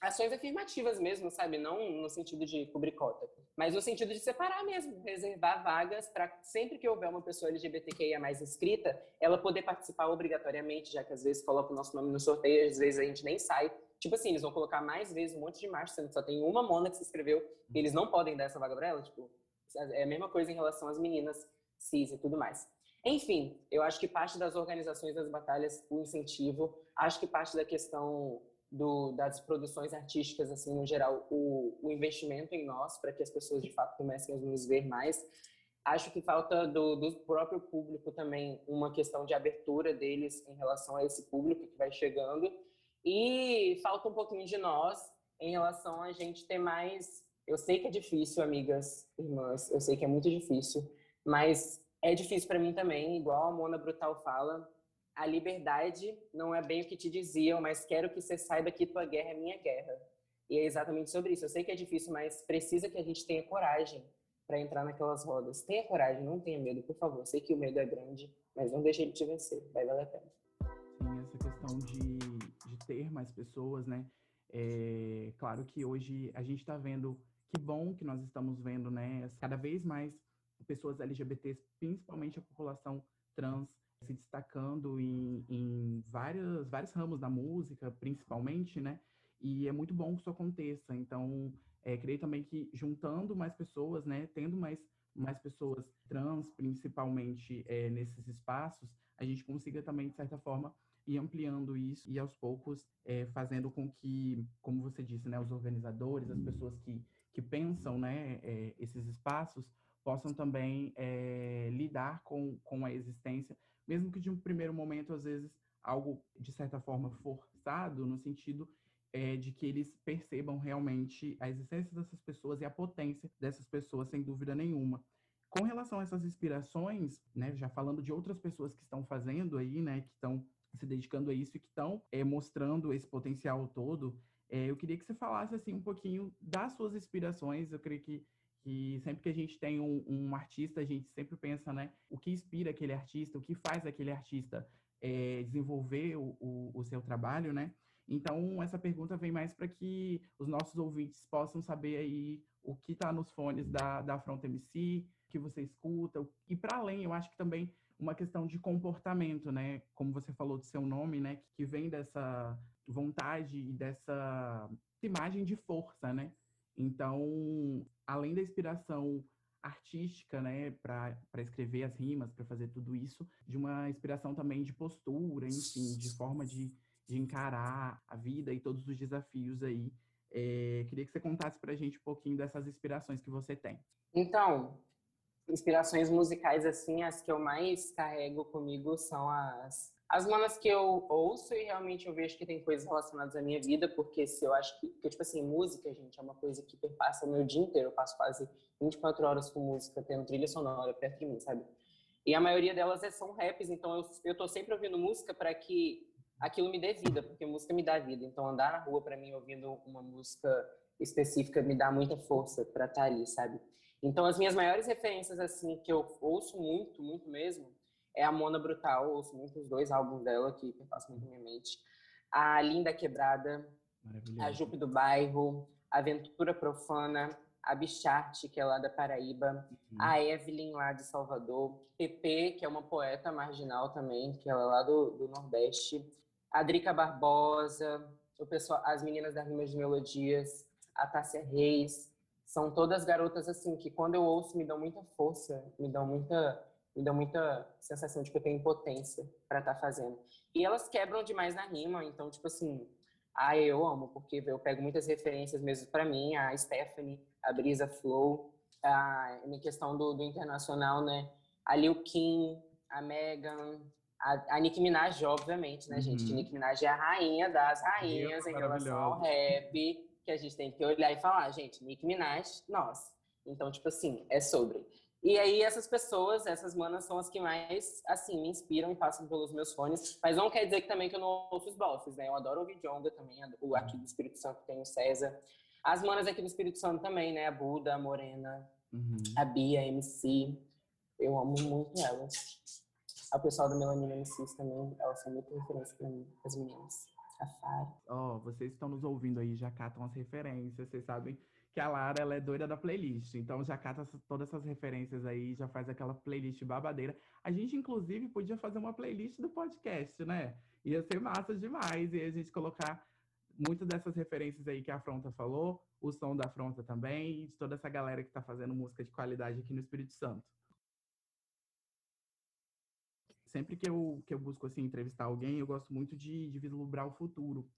ações 0.00 0.32
afirmativas 0.32 0.98
mesmo, 0.98 1.30
sabe? 1.30 1.58
Não 1.58 1.90
no 1.92 2.10
sentido 2.10 2.44
de 2.44 2.66
cobrir 2.66 2.92
cota, 2.92 3.28
mas 3.54 3.74
no 3.74 3.80
sentido 3.80 4.12
de 4.12 4.18
separar 4.18 4.64
mesmo, 4.64 5.00
reservar 5.02 5.62
vagas 5.62 6.08
para 6.08 6.28
sempre 6.42 6.78
que 6.78 6.88
houver 6.88 7.08
uma 7.08 7.22
pessoa 7.22 7.50
LGBTQIA 7.50 8.18
mais 8.18 8.40
inscrita, 8.40 9.00
ela 9.20 9.38
poder 9.38 9.62
participar 9.62 10.08
obrigatoriamente, 10.08 10.90
já 10.90 11.04
que 11.04 11.12
às 11.12 11.22
vezes 11.22 11.44
coloca 11.44 11.72
o 11.72 11.76
nosso 11.76 11.94
nome 11.94 12.10
no 12.10 12.18
sorteio, 12.18 12.68
às 12.68 12.78
vezes 12.78 12.98
a 12.98 13.04
gente 13.04 13.24
nem 13.24 13.38
sai. 13.38 13.70
Tipo 14.00 14.14
assim, 14.14 14.30
eles 14.30 14.42
vão 14.42 14.50
colocar 14.50 14.80
mais 14.80 15.12
vezes 15.12 15.36
um 15.36 15.40
monte 15.40 15.60
de 15.60 15.68
macho, 15.68 15.94
sendo 15.94 16.08
que 16.08 16.14
só 16.14 16.22
tem 16.22 16.42
uma 16.42 16.62
mona 16.62 16.90
que 16.90 16.96
se 16.96 17.02
inscreveu 17.02 17.46
e 17.72 17.78
eles 17.78 17.92
não 17.92 18.10
podem 18.10 18.36
dar 18.36 18.44
essa 18.44 18.58
vaga 18.58 18.74
para 18.74 18.88
ela. 18.88 19.02
Tipo, 19.02 19.30
é 19.76 20.02
a 20.02 20.06
mesma 20.06 20.28
coisa 20.28 20.50
em 20.50 20.54
relação 20.54 20.88
às 20.88 20.98
meninas 20.98 21.46
cis 21.78 22.10
e 22.10 22.18
tudo 22.18 22.36
mais. 22.36 22.66
Enfim, 23.04 23.58
eu 23.70 23.82
acho 23.82 23.98
que 23.98 24.06
parte 24.06 24.38
das 24.38 24.54
organizações 24.54 25.14
das 25.14 25.28
batalhas, 25.28 25.84
o 25.88 26.00
incentivo, 26.00 26.76
acho 26.94 27.18
que 27.18 27.26
parte 27.26 27.56
da 27.56 27.64
questão 27.64 28.42
do, 28.70 29.12
das 29.12 29.40
produções 29.40 29.92
artísticas, 29.92 30.50
assim, 30.50 30.74
no 30.74 30.86
geral, 30.86 31.26
o, 31.30 31.78
o 31.82 31.90
investimento 31.90 32.54
em 32.54 32.64
nós, 32.64 32.98
para 32.98 33.12
que 33.12 33.22
as 33.22 33.30
pessoas 33.30 33.62
de 33.62 33.72
fato 33.72 33.96
comecem 33.96 34.34
a 34.34 34.38
nos 34.38 34.66
ver 34.66 34.86
mais. 34.86 35.24
Acho 35.84 36.10
que 36.12 36.20
falta 36.20 36.68
do, 36.68 36.96
do 36.96 37.12
próprio 37.20 37.58
público 37.58 38.12
também 38.12 38.60
uma 38.68 38.92
questão 38.92 39.24
de 39.24 39.32
abertura 39.32 39.94
deles 39.94 40.46
em 40.46 40.54
relação 40.54 40.96
a 40.96 41.04
esse 41.04 41.28
público 41.30 41.66
que 41.66 41.76
vai 41.76 41.90
chegando. 41.90 42.52
E 43.04 43.80
falta 43.82 44.08
um 44.08 44.12
pouquinho 44.12 44.44
de 44.44 44.58
nós 44.58 45.00
em 45.40 45.52
relação 45.52 46.02
a 46.02 46.12
gente 46.12 46.46
ter 46.46 46.58
mais. 46.58 47.24
Eu 47.46 47.56
sei 47.56 47.80
que 47.80 47.86
é 47.86 47.90
difícil, 47.90 48.42
amigas, 48.42 49.08
irmãs, 49.18 49.70
eu 49.70 49.80
sei 49.80 49.96
que 49.96 50.04
é 50.04 50.08
muito 50.08 50.28
difícil, 50.28 50.82
mas 51.24 51.82
é 52.02 52.14
difícil 52.14 52.48
para 52.48 52.58
mim 52.58 52.72
também, 52.72 53.16
igual 53.16 53.48
a 53.48 53.52
Mona 53.52 53.78
Brutal 53.78 54.22
fala 54.22 54.68
a 55.20 55.26
liberdade 55.26 56.16
não 56.32 56.54
é 56.54 56.62
bem 56.62 56.80
o 56.80 56.86
que 56.86 56.96
te 56.96 57.10
diziam, 57.10 57.60
mas 57.60 57.84
quero 57.84 58.08
que 58.08 58.22
você 58.22 58.38
saiba 58.38 58.70
que 58.70 58.86
tua 58.86 59.04
guerra 59.04 59.30
é 59.30 59.34
minha 59.34 59.58
guerra. 59.58 59.92
E 60.48 60.58
é 60.58 60.64
exatamente 60.64 61.10
sobre 61.10 61.34
isso. 61.34 61.44
Eu 61.44 61.48
sei 61.50 61.62
que 61.62 61.70
é 61.70 61.76
difícil, 61.76 62.10
mas 62.10 62.42
precisa 62.42 62.88
que 62.88 62.96
a 62.96 63.02
gente 63.02 63.26
tenha 63.26 63.42
coragem 63.42 64.02
para 64.46 64.58
entrar 64.58 64.82
naquelas 64.82 65.22
rodas. 65.22 65.62
Tenha 65.62 65.86
coragem, 65.86 66.24
não 66.24 66.40
tenha 66.40 66.58
medo, 66.58 66.82
por 66.82 66.96
favor. 66.96 67.26
Sei 67.26 67.40
que 67.40 67.52
o 67.52 67.56
medo 67.56 67.78
é 67.78 67.84
grande, 67.84 68.34
mas 68.56 68.72
não 68.72 68.82
deixe 68.82 69.02
ele 69.02 69.12
te 69.12 69.24
vencer. 69.26 69.62
Vai 69.74 69.84
valer 69.84 70.04
a 70.04 70.06
pena. 70.06 70.32
Sim, 71.02 71.20
essa 71.20 71.38
questão 71.38 71.78
de, 71.78 71.98
de 71.98 72.86
ter 72.86 73.12
mais 73.12 73.30
pessoas, 73.30 73.86
né? 73.86 74.04
É 74.52 75.32
claro 75.36 75.66
que 75.66 75.84
hoje 75.84 76.32
a 76.34 76.42
gente 76.42 76.60
está 76.60 76.78
vendo, 76.78 77.20
que 77.50 77.60
bom 77.60 77.94
que 77.94 78.04
nós 78.04 78.20
estamos 78.22 78.58
vendo, 78.58 78.90
né? 78.90 79.30
Cada 79.38 79.56
vez 79.56 79.84
mais 79.84 80.12
pessoas 80.64 81.00
LGBTs, 81.00 81.62
principalmente 81.78 82.38
a 82.38 82.42
população 82.42 83.04
trans, 83.34 83.68
se 84.04 84.14
destacando 84.14 84.98
em, 84.98 85.44
em 85.48 86.04
vários, 86.08 86.68
vários 86.68 86.92
ramos 86.92 87.20
da 87.20 87.28
música, 87.28 87.90
principalmente, 87.90 88.80
né? 88.80 88.98
E 89.40 89.68
é 89.68 89.72
muito 89.72 89.94
bom 89.94 90.14
que 90.14 90.20
isso 90.20 90.30
aconteça. 90.30 90.94
Então, 90.94 91.52
é, 91.82 91.96
creio 91.96 92.18
também 92.18 92.42
que 92.42 92.70
juntando 92.74 93.34
mais 93.34 93.54
pessoas, 93.54 94.04
né, 94.04 94.26
tendo 94.34 94.56
mais, 94.56 94.78
mais 95.14 95.38
pessoas 95.38 95.84
trans, 96.08 96.50
principalmente 96.50 97.64
é, 97.66 97.88
nesses 97.90 98.28
espaços, 98.28 98.90
a 99.16 99.24
gente 99.24 99.44
consiga 99.44 99.82
também, 99.82 100.08
de 100.08 100.14
certa 100.14 100.38
forma, 100.38 100.74
ir 101.06 101.18
ampliando 101.18 101.76
isso 101.76 102.10
e 102.10 102.18
aos 102.18 102.32
poucos 102.34 102.86
é, 103.04 103.26
fazendo 103.26 103.70
com 103.70 103.90
que, 103.90 104.46
como 104.60 104.82
você 104.82 105.02
disse, 105.02 105.28
né, 105.28 105.40
os 105.40 105.50
organizadores, 105.50 106.30
as 106.30 106.40
pessoas 106.40 106.78
que, 106.78 107.02
que 107.32 107.42
pensam 107.42 107.98
né, 107.98 108.38
é, 108.42 108.74
esses 108.78 109.06
espaços, 109.06 109.64
possam 110.10 110.34
também 110.34 110.92
é, 110.96 111.70
lidar 111.72 112.22
com, 112.24 112.58
com 112.64 112.84
a 112.84 112.92
existência 112.92 113.56
mesmo 113.90 114.12
que 114.12 114.20
de 114.20 114.30
um 114.30 114.38
primeiro 114.38 114.72
momento, 114.72 115.12
às 115.12 115.24
vezes, 115.24 115.50
algo 115.82 116.22
de 116.38 116.52
certa 116.52 116.80
forma 116.80 117.10
forçado, 117.10 118.06
no 118.06 118.16
sentido 118.16 118.68
é, 119.12 119.36
de 119.36 119.50
que 119.50 119.66
eles 119.66 119.96
percebam 120.04 120.58
realmente 120.58 121.36
a 121.40 121.50
existência 121.50 121.92
dessas 121.92 122.20
pessoas 122.20 122.60
e 122.60 122.64
a 122.64 122.70
potência 122.70 123.28
dessas 123.40 123.66
pessoas, 123.66 124.08
sem 124.08 124.22
dúvida 124.22 124.54
nenhuma. 124.54 125.04
Com 125.48 125.64
relação 125.64 125.98
a 125.98 126.04
essas 126.04 126.24
inspirações, 126.24 127.20
né, 127.34 127.56
já 127.56 127.68
falando 127.68 128.00
de 128.00 128.12
outras 128.12 128.38
pessoas 128.38 128.72
que 128.72 128.84
estão 128.84 129.04
fazendo 129.04 129.58
aí, 129.58 129.82
né, 129.82 130.02
que 130.02 130.12
estão 130.12 130.46
se 130.76 130.86
dedicando 130.86 131.30
a 131.30 131.34
isso 131.34 131.56
e 131.56 131.60
que 131.60 131.66
estão 131.66 132.00
é, 132.12 132.22
mostrando 132.22 132.94
esse 132.94 133.08
potencial 133.08 133.66
todo, 133.74 134.16
é, 134.48 134.66
eu 134.66 134.76
queria 134.76 134.96
que 134.96 135.04
você 135.04 135.14
falasse 135.14 135.52
assim 135.56 135.74
um 135.74 135.82
pouquinho 135.82 136.32
das 136.40 136.74
suas 136.74 136.94
inspirações. 136.94 137.72
Eu 137.72 137.80
creio 137.80 138.02
que, 138.02 138.24
que 138.62 139.00
sempre 139.00 139.22
que 139.22 139.28
a 139.28 139.34
gente 139.34 139.58
tem 139.58 139.80
um, 139.80 140.04
um, 140.06 140.34
artista, 140.34 140.80
a 140.80 140.84
gente 140.84 141.08
sempre 141.10 141.36
pensa, 141.36 141.72
né, 141.72 141.92
o 142.08 142.18
que 142.18 142.30
inspira 142.30 142.70
aquele 142.70 142.92
artista, 142.92 143.38
o 143.38 143.42
que 143.42 143.54
faz 143.54 143.86
aquele 143.86 144.10
artista 144.10 144.66
é, 145.00 145.42
desenvolver 145.44 146.16
o, 146.16 146.36
o, 146.40 146.70
o 146.74 146.84
seu 146.84 147.00
trabalho, 147.00 147.52
né? 147.52 147.72
Então, 148.08 148.60
essa 148.62 148.78
pergunta 148.78 149.16
vem 149.16 149.30
mais 149.30 149.54
para 149.54 149.68
que 149.68 150.20
os 150.38 150.48
nossos 150.48 150.76
ouvintes 150.76 151.26
possam 151.30 151.62
saber 151.62 151.96
aí 151.98 152.42
o 152.62 152.76
que 152.76 152.92
está 152.92 153.12
nos 153.12 153.30
fones 153.30 153.68
da, 153.70 154.02
da 154.02 154.18
Front 154.18 154.42
MC, 154.44 155.06
que 155.28 155.38
você 155.38 155.62
escuta, 155.62 156.26
e 156.48 156.56
para 156.56 156.78
além, 156.78 157.04
eu 157.04 157.12
acho 157.12 157.30
que 157.30 157.36
também 157.36 157.72
uma 157.98 158.14
questão 158.14 158.46
de 158.46 158.58
comportamento, 158.58 159.52
né? 159.52 159.82
Como 159.94 160.12
você 160.12 160.32
falou 160.32 160.58
do 160.58 160.64
seu 160.64 160.84
nome, 160.84 161.20
né? 161.20 161.40
Que 161.54 161.64
vem 161.64 161.88
dessa 161.88 162.58
vontade 162.86 163.58
e 163.58 163.72
dessa 163.72 164.68
imagem 165.02 165.44
de 165.44 165.54
força, 165.54 166.12
né? 166.12 166.32
Então, 166.76 167.86
além 168.10 168.34
da 168.34 168.42
inspiração 168.42 169.24
artística, 169.62 170.40
né, 170.40 170.72
para 170.82 171.16
escrever 171.38 171.84
as 171.84 171.94
rimas, 171.94 172.32
para 172.32 172.44
fazer 172.44 172.68
tudo 172.68 172.96
isso, 172.96 173.28
de 173.46 173.56
uma 173.56 173.88
inspiração 173.88 174.34
também 174.34 174.62
de 174.62 174.72
postura, 174.72 175.46
enfim, 175.46 175.96
de 175.96 176.16
forma 176.16 176.44
de, 176.44 176.74
de 177.06 177.18
encarar 177.18 178.02
a 178.08 178.16
vida 178.16 178.52
e 178.52 178.58
todos 178.58 178.86
os 178.88 178.96
desafios 178.96 179.62
aí. 179.62 179.92
É, 180.32 180.86
queria 180.88 181.04
que 181.04 181.12
você 181.12 181.20
contasse 181.20 181.58
para 181.58 181.72
a 181.72 181.76
gente 181.76 181.98
um 181.98 182.02
pouquinho 182.02 182.36
dessas 182.36 182.66
inspirações 182.66 183.20
que 183.20 183.30
você 183.30 183.54
tem. 183.54 183.78
Então, 184.14 184.80
inspirações 185.48 186.08
musicais, 186.08 186.64
assim, 186.64 187.02
as 187.02 187.20
que 187.20 187.30
eu 187.30 187.38
mais 187.38 187.92
carrego 187.92 188.44
comigo 188.46 188.96
são 188.96 189.28
as, 189.28 189.92
as 190.10 190.26
manas 190.26 190.58
que 190.58 190.66
eu 190.66 191.06
ouço 191.08 191.54
e 191.54 191.62
realmente 191.62 192.08
eu 192.08 192.12
vejo 192.12 192.36
que 192.36 192.44
tem 192.44 192.60
coisas 192.64 192.84
relacionadas 192.84 193.36
à 193.36 193.40
minha 193.40 193.62
vida, 193.62 193.88
porque 193.88 194.26
se 194.26 194.44
eu 194.44 194.52
acho 194.52 194.78
que, 194.80 194.88
tipo 195.08 195.22
assim, 195.22 195.40
música, 195.40 195.94
gente, 195.94 196.18
é 196.18 196.22
uma 196.22 196.34
coisa 196.34 196.60
que 196.62 196.76
perpassa 196.76 197.24
o 197.24 197.30
meu 197.30 197.44
dia 197.44 197.62
inteiro. 197.62 197.90
Eu 197.90 197.92
passo 197.92 198.16
quase 198.16 198.50
24 198.80 199.24
horas 199.24 199.48
com 199.50 199.60
música, 199.60 200.02
tendo 200.02 200.26
trilha 200.26 200.48
sonora 200.48 200.92
perto 200.92 201.20
de 201.20 201.26
mim, 201.26 201.38
sabe? 201.38 201.64
E 202.26 202.34
a 202.34 202.40
maioria 202.40 202.74
delas 202.74 203.04
é, 203.04 203.10
são 203.12 203.30
raps, 203.34 203.70
então 203.70 203.98
eu, 203.98 204.04
eu 204.24 204.36
tô 204.36 204.48
sempre 204.48 204.74
ouvindo 204.74 204.98
música 204.98 205.32
para 205.32 205.54
que 205.54 206.04
aquilo 206.40 206.70
me 206.70 206.80
dê 206.80 206.92
vida, 206.92 207.22
porque 207.22 207.46
música 207.46 207.72
me 207.72 207.84
dá 207.84 207.96
vida. 208.00 208.24
Então 208.24 208.48
andar 208.48 208.72
na 208.72 208.78
rua 208.78 209.00
para 209.00 209.16
mim 209.16 209.32
ouvindo 209.32 209.80
uma 209.86 210.02
música 210.02 210.50
específica 210.98 211.62
me 211.62 211.76
dá 211.76 211.92
muita 211.92 212.16
força 212.16 212.64
para 212.64 212.86
estar 212.86 213.02
tá 213.02 213.06
ali, 213.06 213.28
sabe? 213.28 213.60
Então, 214.02 214.24
as 214.24 214.38
minhas 214.38 214.54
maiores 214.54 214.86
referências, 214.86 215.38
assim, 215.38 215.76
que 215.84 215.92
eu 215.92 216.06
ouço 216.20 216.58
muito, 216.58 217.02
muito 217.02 217.28
mesmo, 217.28 217.70
é 218.14 218.24
a 218.24 218.32
Mona 218.32 218.58
Brutal, 218.58 219.04
eu 219.04 219.10
ouço 219.10 219.36
muito 219.36 219.58
os 219.58 219.68
dois 219.68 219.90
álbuns 219.90 220.22
dela, 220.22 220.52
que 220.52 220.72
passam 220.88 221.16
muito 221.16 221.24
na 221.24 221.36
minha 221.36 221.42
mente. 221.42 221.78
A 222.30 222.60
Linda 222.60 222.92
Quebrada, 222.92 223.68
a 224.40 224.50
Jupe 224.52 224.76
do 224.76 224.86
Bairro, 224.86 225.68
a 225.90 225.98
Aventura 225.98 226.54
Profana, 226.54 227.36
a 227.62 227.74
Bicharte, 227.74 228.48
que 228.48 228.60
é 228.60 228.64
lá 228.64 228.78
da 228.78 228.88
Paraíba, 228.88 229.68
uhum. 229.70 229.98
a 230.00 230.22
Evelyn, 230.22 230.72
lá 230.72 230.92
de 230.92 231.04
Salvador, 231.04 231.80
Pepe, 231.98 232.52
que 232.52 232.64
é 232.64 232.68
uma 232.68 232.82
poeta 232.82 233.30
marginal 233.30 233.90
também, 233.92 234.32
que 234.32 234.48
ela 234.48 234.62
é 234.62 234.66
lá 234.66 234.82
do, 234.82 235.10
do 235.12 235.28
Nordeste, 235.28 236.04
a 236.50 236.62
Drica 236.62 236.92
Barbosa, 236.92 238.08
o 238.38 238.46
pessoal, 238.46 238.82
as 238.84 239.02
meninas 239.02 239.34
das 239.34 239.46
Rimas 239.46 239.70
de 239.70 239.76
Melodias, 239.76 240.66
a 240.94 241.06
Tássia 241.06 241.44
Reis, 241.44 242.10
são 242.44 242.70
todas 242.70 243.04
garotas 243.04 243.48
assim 243.48 243.76
que 243.76 243.90
quando 243.90 244.16
eu 244.16 244.22
ouço 244.22 244.56
me 244.56 244.64
dão 244.64 244.78
muita 244.78 245.02
força, 245.16 245.64
me 245.78 245.88
dão 245.88 246.06
muita 246.06 246.60
me 247.00 247.04
dão 247.04 247.14
muita 247.14 247.66
sensação 247.80 248.22
de 248.22 248.30
que 248.30 248.36
eu 248.36 248.42
tenho 248.42 248.62
potência 248.62 249.26
para 249.48 249.60
estar 249.60 249.74
tá 249.74 249.80
fazendo. 249.80 250.18
E 250.54 250.64
elas 250.64 250.88
quebram 250.88 251.22
demais 251.22 251.54
na 251.54 251.66
rima, 251.66 252.04
então 252.04 252.30
tipo 252.30 252.46
assim, 252.46 252.86
ah, 253.34 253.56
eu 253.56 253.86
amo 253.86 254.08
porque 254.08 254.42
eu 254.46 254.58
pego 254.58 254.82
muitas 254.82 255.06
referências 255.06 255.62
mesmo 255.62 255.90
para 255.90 256.04
mim, 256.04 256.36
a 256.36 256.56
Stephanie, 256.56 257.18
a 257.42 257.52
Brisa 257.52 257.88
Flow, 257.88 258.52
a 258.84 259.40
em 259.46 259.58
questão 259.58 259.96
do, 259.96 260.12
do 260.12 260.24
internacional, 260.24 261.02
né? 261.02 261.30
A 261.64 261.74
Lil 261.74 262.02
Kim, 262.02 262.62
a 262.90 263.00
Megan, 263.00 263.80
a, 264.20 264.56
a 264.56 264.60
Nicki 264.60 264.80
Minaj, 264.80 265.24
obviamente, 265.24 265.88
né, 265.88 265.96
uhum. 265.96 266.02
gente? 266.02 266.32
Nicki 266.32 266.52
Minaj 266.52 266.82
é 266.84 266.88
a 266.88 266.96
rainha 266.96 267.48
das 267.48 267.80
rainhas 267.82 268.46
em 268.46 268.52
relação 268.52 268.98
ao 268.98 269.20
rap 269.20 269.72
que 270.24 270.30
a 270.30 270.36
gente 270.36 270.56
tem 270.56 270.70
que 270.70 270.84
olhar 270.84 271.10
e 271.10 271.20
falar, 271.20 271.50
gente, 271.50 271.82
Nick 271.82 272.04
Minaj, 272.04 272.62
nós. 272.68 272.98
Então, 273.46 273.70
tipo 273.70 273.88
assim, 273.88 274.26
é 274.30 274.40
sobre. 274.40 274.78
E 275.22 275.38
aí, 275.38 275.60
essas 275.60 275.86
pessoas, 275.86 276.46
essas 276.46 276.74
manas 276.74 277.04
são 277.04 277.18
as 277.18 277.28
que 277.28 277.38
mais, 277.38 278.02
assim, 278.06 278.40
me 278.40 278.48
inspiram 278.48 278.90
e 278.90 278.96
passam 278.96 279.28
pelos 279.28 279.52
meus 279.52 279.72
fones. 279.74 280.18
Mas 280.22 280.36
não 280.36 280.50
quer 280.50 280.64
dizer 280.64 280.80
que 280.80 280.88
também 280.88 281.10
que 281.10 281.16
eu 281.16 281.20
não 281.20 281.46
ouço 281.50 281.68
os 281.68 281.76
bosses, 281.76 282.16
né? 282.16 282.28
Eu 282.28 282.34
adoro 282.34 282.60
ouvir 282.60 282.78
Jonga 282.80 283.10
também, 283.10 283.38
o 283.60 283.76
aqui 283.76 283.98
do 283.98 284.04
Espírito 284.04 284.38
Santo 284.38 284.62
tem 284.66 284.80
o 284.80 284.84
César. 284.84 285.38
As 285.84 286.02
manas 286.02 286.26
aqui 286.26 286.40
do 286.40 286.46
Espírito 286.46 286.78
Santo 286.78 287.02
também, 287.02 287.34
né? 287.34 287.46
A 287.46 287.52
Buda, 287.52 287.94
a 287.94 287.98
Morena, 287.98 288.66
uhum. 288.92 289.16
a 289.36 289.44
Bia, 289.44 289.80
a 289.80 289.84
MC. 289.84 290.58
Eu 291.18 291.38
amo 291.38 291.54
muito 291.60 292.00
elas. 292.00 292.58
O 293.34 293.38
pessoal 293.40 293.68
da 293.68 293.76
Melanina 293.76 294.16
MCs 294.16 294.54
também, 294.54 294.96
elas 294.98 295.22
são 295.22 295.32
muito 295.32 295.54
referência 295.54 295.94
pra 295.96 296.08
mim, 296.08 296.26
as 296.44 296.56
meninas. 296.56 297.10
Ó, 298.08 298.36
oh, 298.36 298.38
vocês 298.40 298.72
estão 298.72 298.88
nos 298.88 299.04
ouvindo 299.04 299.40
aí, 299.40 299.56
já 299.56 299.70
catam 299.70 300.04
as 300.04 300.14
referências, 300.14 300.88
vocês 300.88 301.04
sabem 301.04 301.38
que 301.72 301.80
a 301.80 301.88
Lara 301.88 302.20
ela 302.20 302.34
é 302.34 302.40
doida 302.40 302.66
da 302.66 302.76
playlist, 302.76 303.34
então 303.34 303.64
já 303.64 303.78
cata 303.78 304.04
todas 304.26 304.48
essas 304.48 304.64
referências 304.64 305.24
aí, 305.24 305.54
já 305.54 305.68
faz 305.68 305.88
aquela 305.88 306.14
playlist 306.14 306.64
babadeira. 306.64 307.16
A 307.44 307.52
gente, 307.52 307.76
inclusive, 307.76 308.28
podia 308.28 308.56
fazer 308.56 308.78
uma 308.78 308.92
playlist 308.92 309.40
do 309.40 309.48
podcast, 309.48 310.24
né? 310.24 310.56
Ia 310.84 311.02
ser 311.02 311.20
massa 311.20 311.54
demais, 311.54 312.12
e 312.12 312.20
a 312.20 312.30
gente 312.30 312.50
colocar 312.50 313.06
muitas 313.68 313.86
dessas 313.86 314.16
referências 314.16 314.66
aí 314.66 314.82
que 314.82 314.90
a 314.90 314.96
Afronta 314.96 315.30
falou, 315.32 315.80
o 316.00 316.10
som 316.12 316.34
da 316.34 316.46
Afronta 316.46 316.82
também, 316.82 317.42
e 317.42 317.46
de 317.46 317.56
toda 317.56 317.76
essa 317.76 317.88
galera 317.88 318.24
que 318.24 318.30
tá 318.30 318.42
fazendo 318.42 318.74
música 318.74 319.04
de 319.04 319.12
qualidade 319.12 319.60
aqui 319.60 319.72
no 319.72 319.80
Espírito 319.80 320.12
Santo 320.12 320.44
sempre 323.50 323.76
que 323.76 323.88
eu, 323.88 324.22
que 324.26 324.32
eu 324.32 324.38
busco 324.38 324.66
assim 324.66 324.82
entrevistar 324.82 325.24
alguém, 325.24 325.58
eu 325.58 325.66
gosto 325.66 325.92
muito 325.92 326.16
de, 326.16 326.50
de 326.50 326.58
vislumbrar 326.58 327.06
o 327.06 327.12
futuro. 327.12 327.68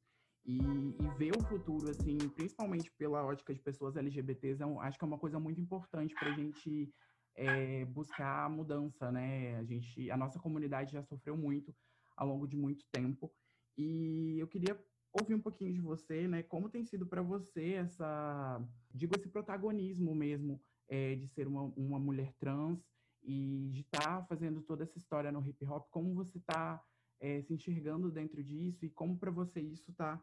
E, 0.44 0.58
e, 0.58 1.08
ver 1.16 1.36
o 1.36 1.44
futuro, 1.44 1.88
assim, 1.88 2.18
principalmente 2.34 2.90
pela 2.98 3.24
ótica 3.24 3.54
de 3.54 3.60
pessoas 3.60 3.96
LGBTs, 3.96 4.62
é 4.62 4.66
um, 4.66 4.80
acho 4.80 4.98
que 4.98 5.04
é 5.04 5.06
uma 5.06 5.18
coisa 5.18 5.38
muito 5.38 5.60
importante 5.60 6.14
para 6.14 6.30
a 6.30 6.34
gente 6.34 6.92
é, 7.36 7.84
buscar 7.84 8.50
mudança, 8.50 9.12
né? 9.12 9.56
A 9.56 9.64
gente, 9.64 10.10
a 10.10 10.16
nossa 10.16 10.40
comunidade 10.40 10.92
já 10.92 11.02
sofreu 11.02 11.36
muito 11.36 11.74
ao 12.16 12.26
longo 12.26 12.46
de 12.46 12.56
muito 12.56 12.84
tempo. 12.90 13.32
E 13.76 14.36
eu 14.38 14.48
queria 14.48 14.78
ouvir 15.12 15.34
um 15.34 15.40
pouquinho 15.40 15.72
de 15.72 15.80
você, 15.80 16.26
né? 16.26 16.42
Como 16.42 16.68
tem 16.68 16.84
sido 16.84 17.06
para 17.06 17.22
você 17.22 17.74
essa, 17.74 18.60
digo, 18.92 19.14
esse 19.16 19.28
protagonismo 19.28 20.14
mesmo 20.14 20.60
é, 20.88 21.14
de 21.14 21.28
ser 21.28 21.46
uma, 21.46 21.62
uma 21.76 21.98
mulher 21.98 22.32
trans 22.38 22.84
e 23.22 23.70
de 23.70 23.82
estar 23.82 24.18
tá 24.18 24.24
fazendo 24.24 24.60
toda 24.60 24.82
essa 24.82 24.98
história 24.98 25.30
no 25.30 25.46
hip 25.46 25.64
hop, 25.66 25.88
como 25.90 26.14
você 26.14 26.38
está 26.38 26.82
é, 27.20 27.40
se 27.42 27.54
enxergando 27.54 28.10
dentro 28.10 28.42
disso 28.42 28.84
e 28.84 28.90
como 28.90 29.16
para 29.16 29.30
você 29.30 29.60
isso 29.60 29.90
está 29.92 30.20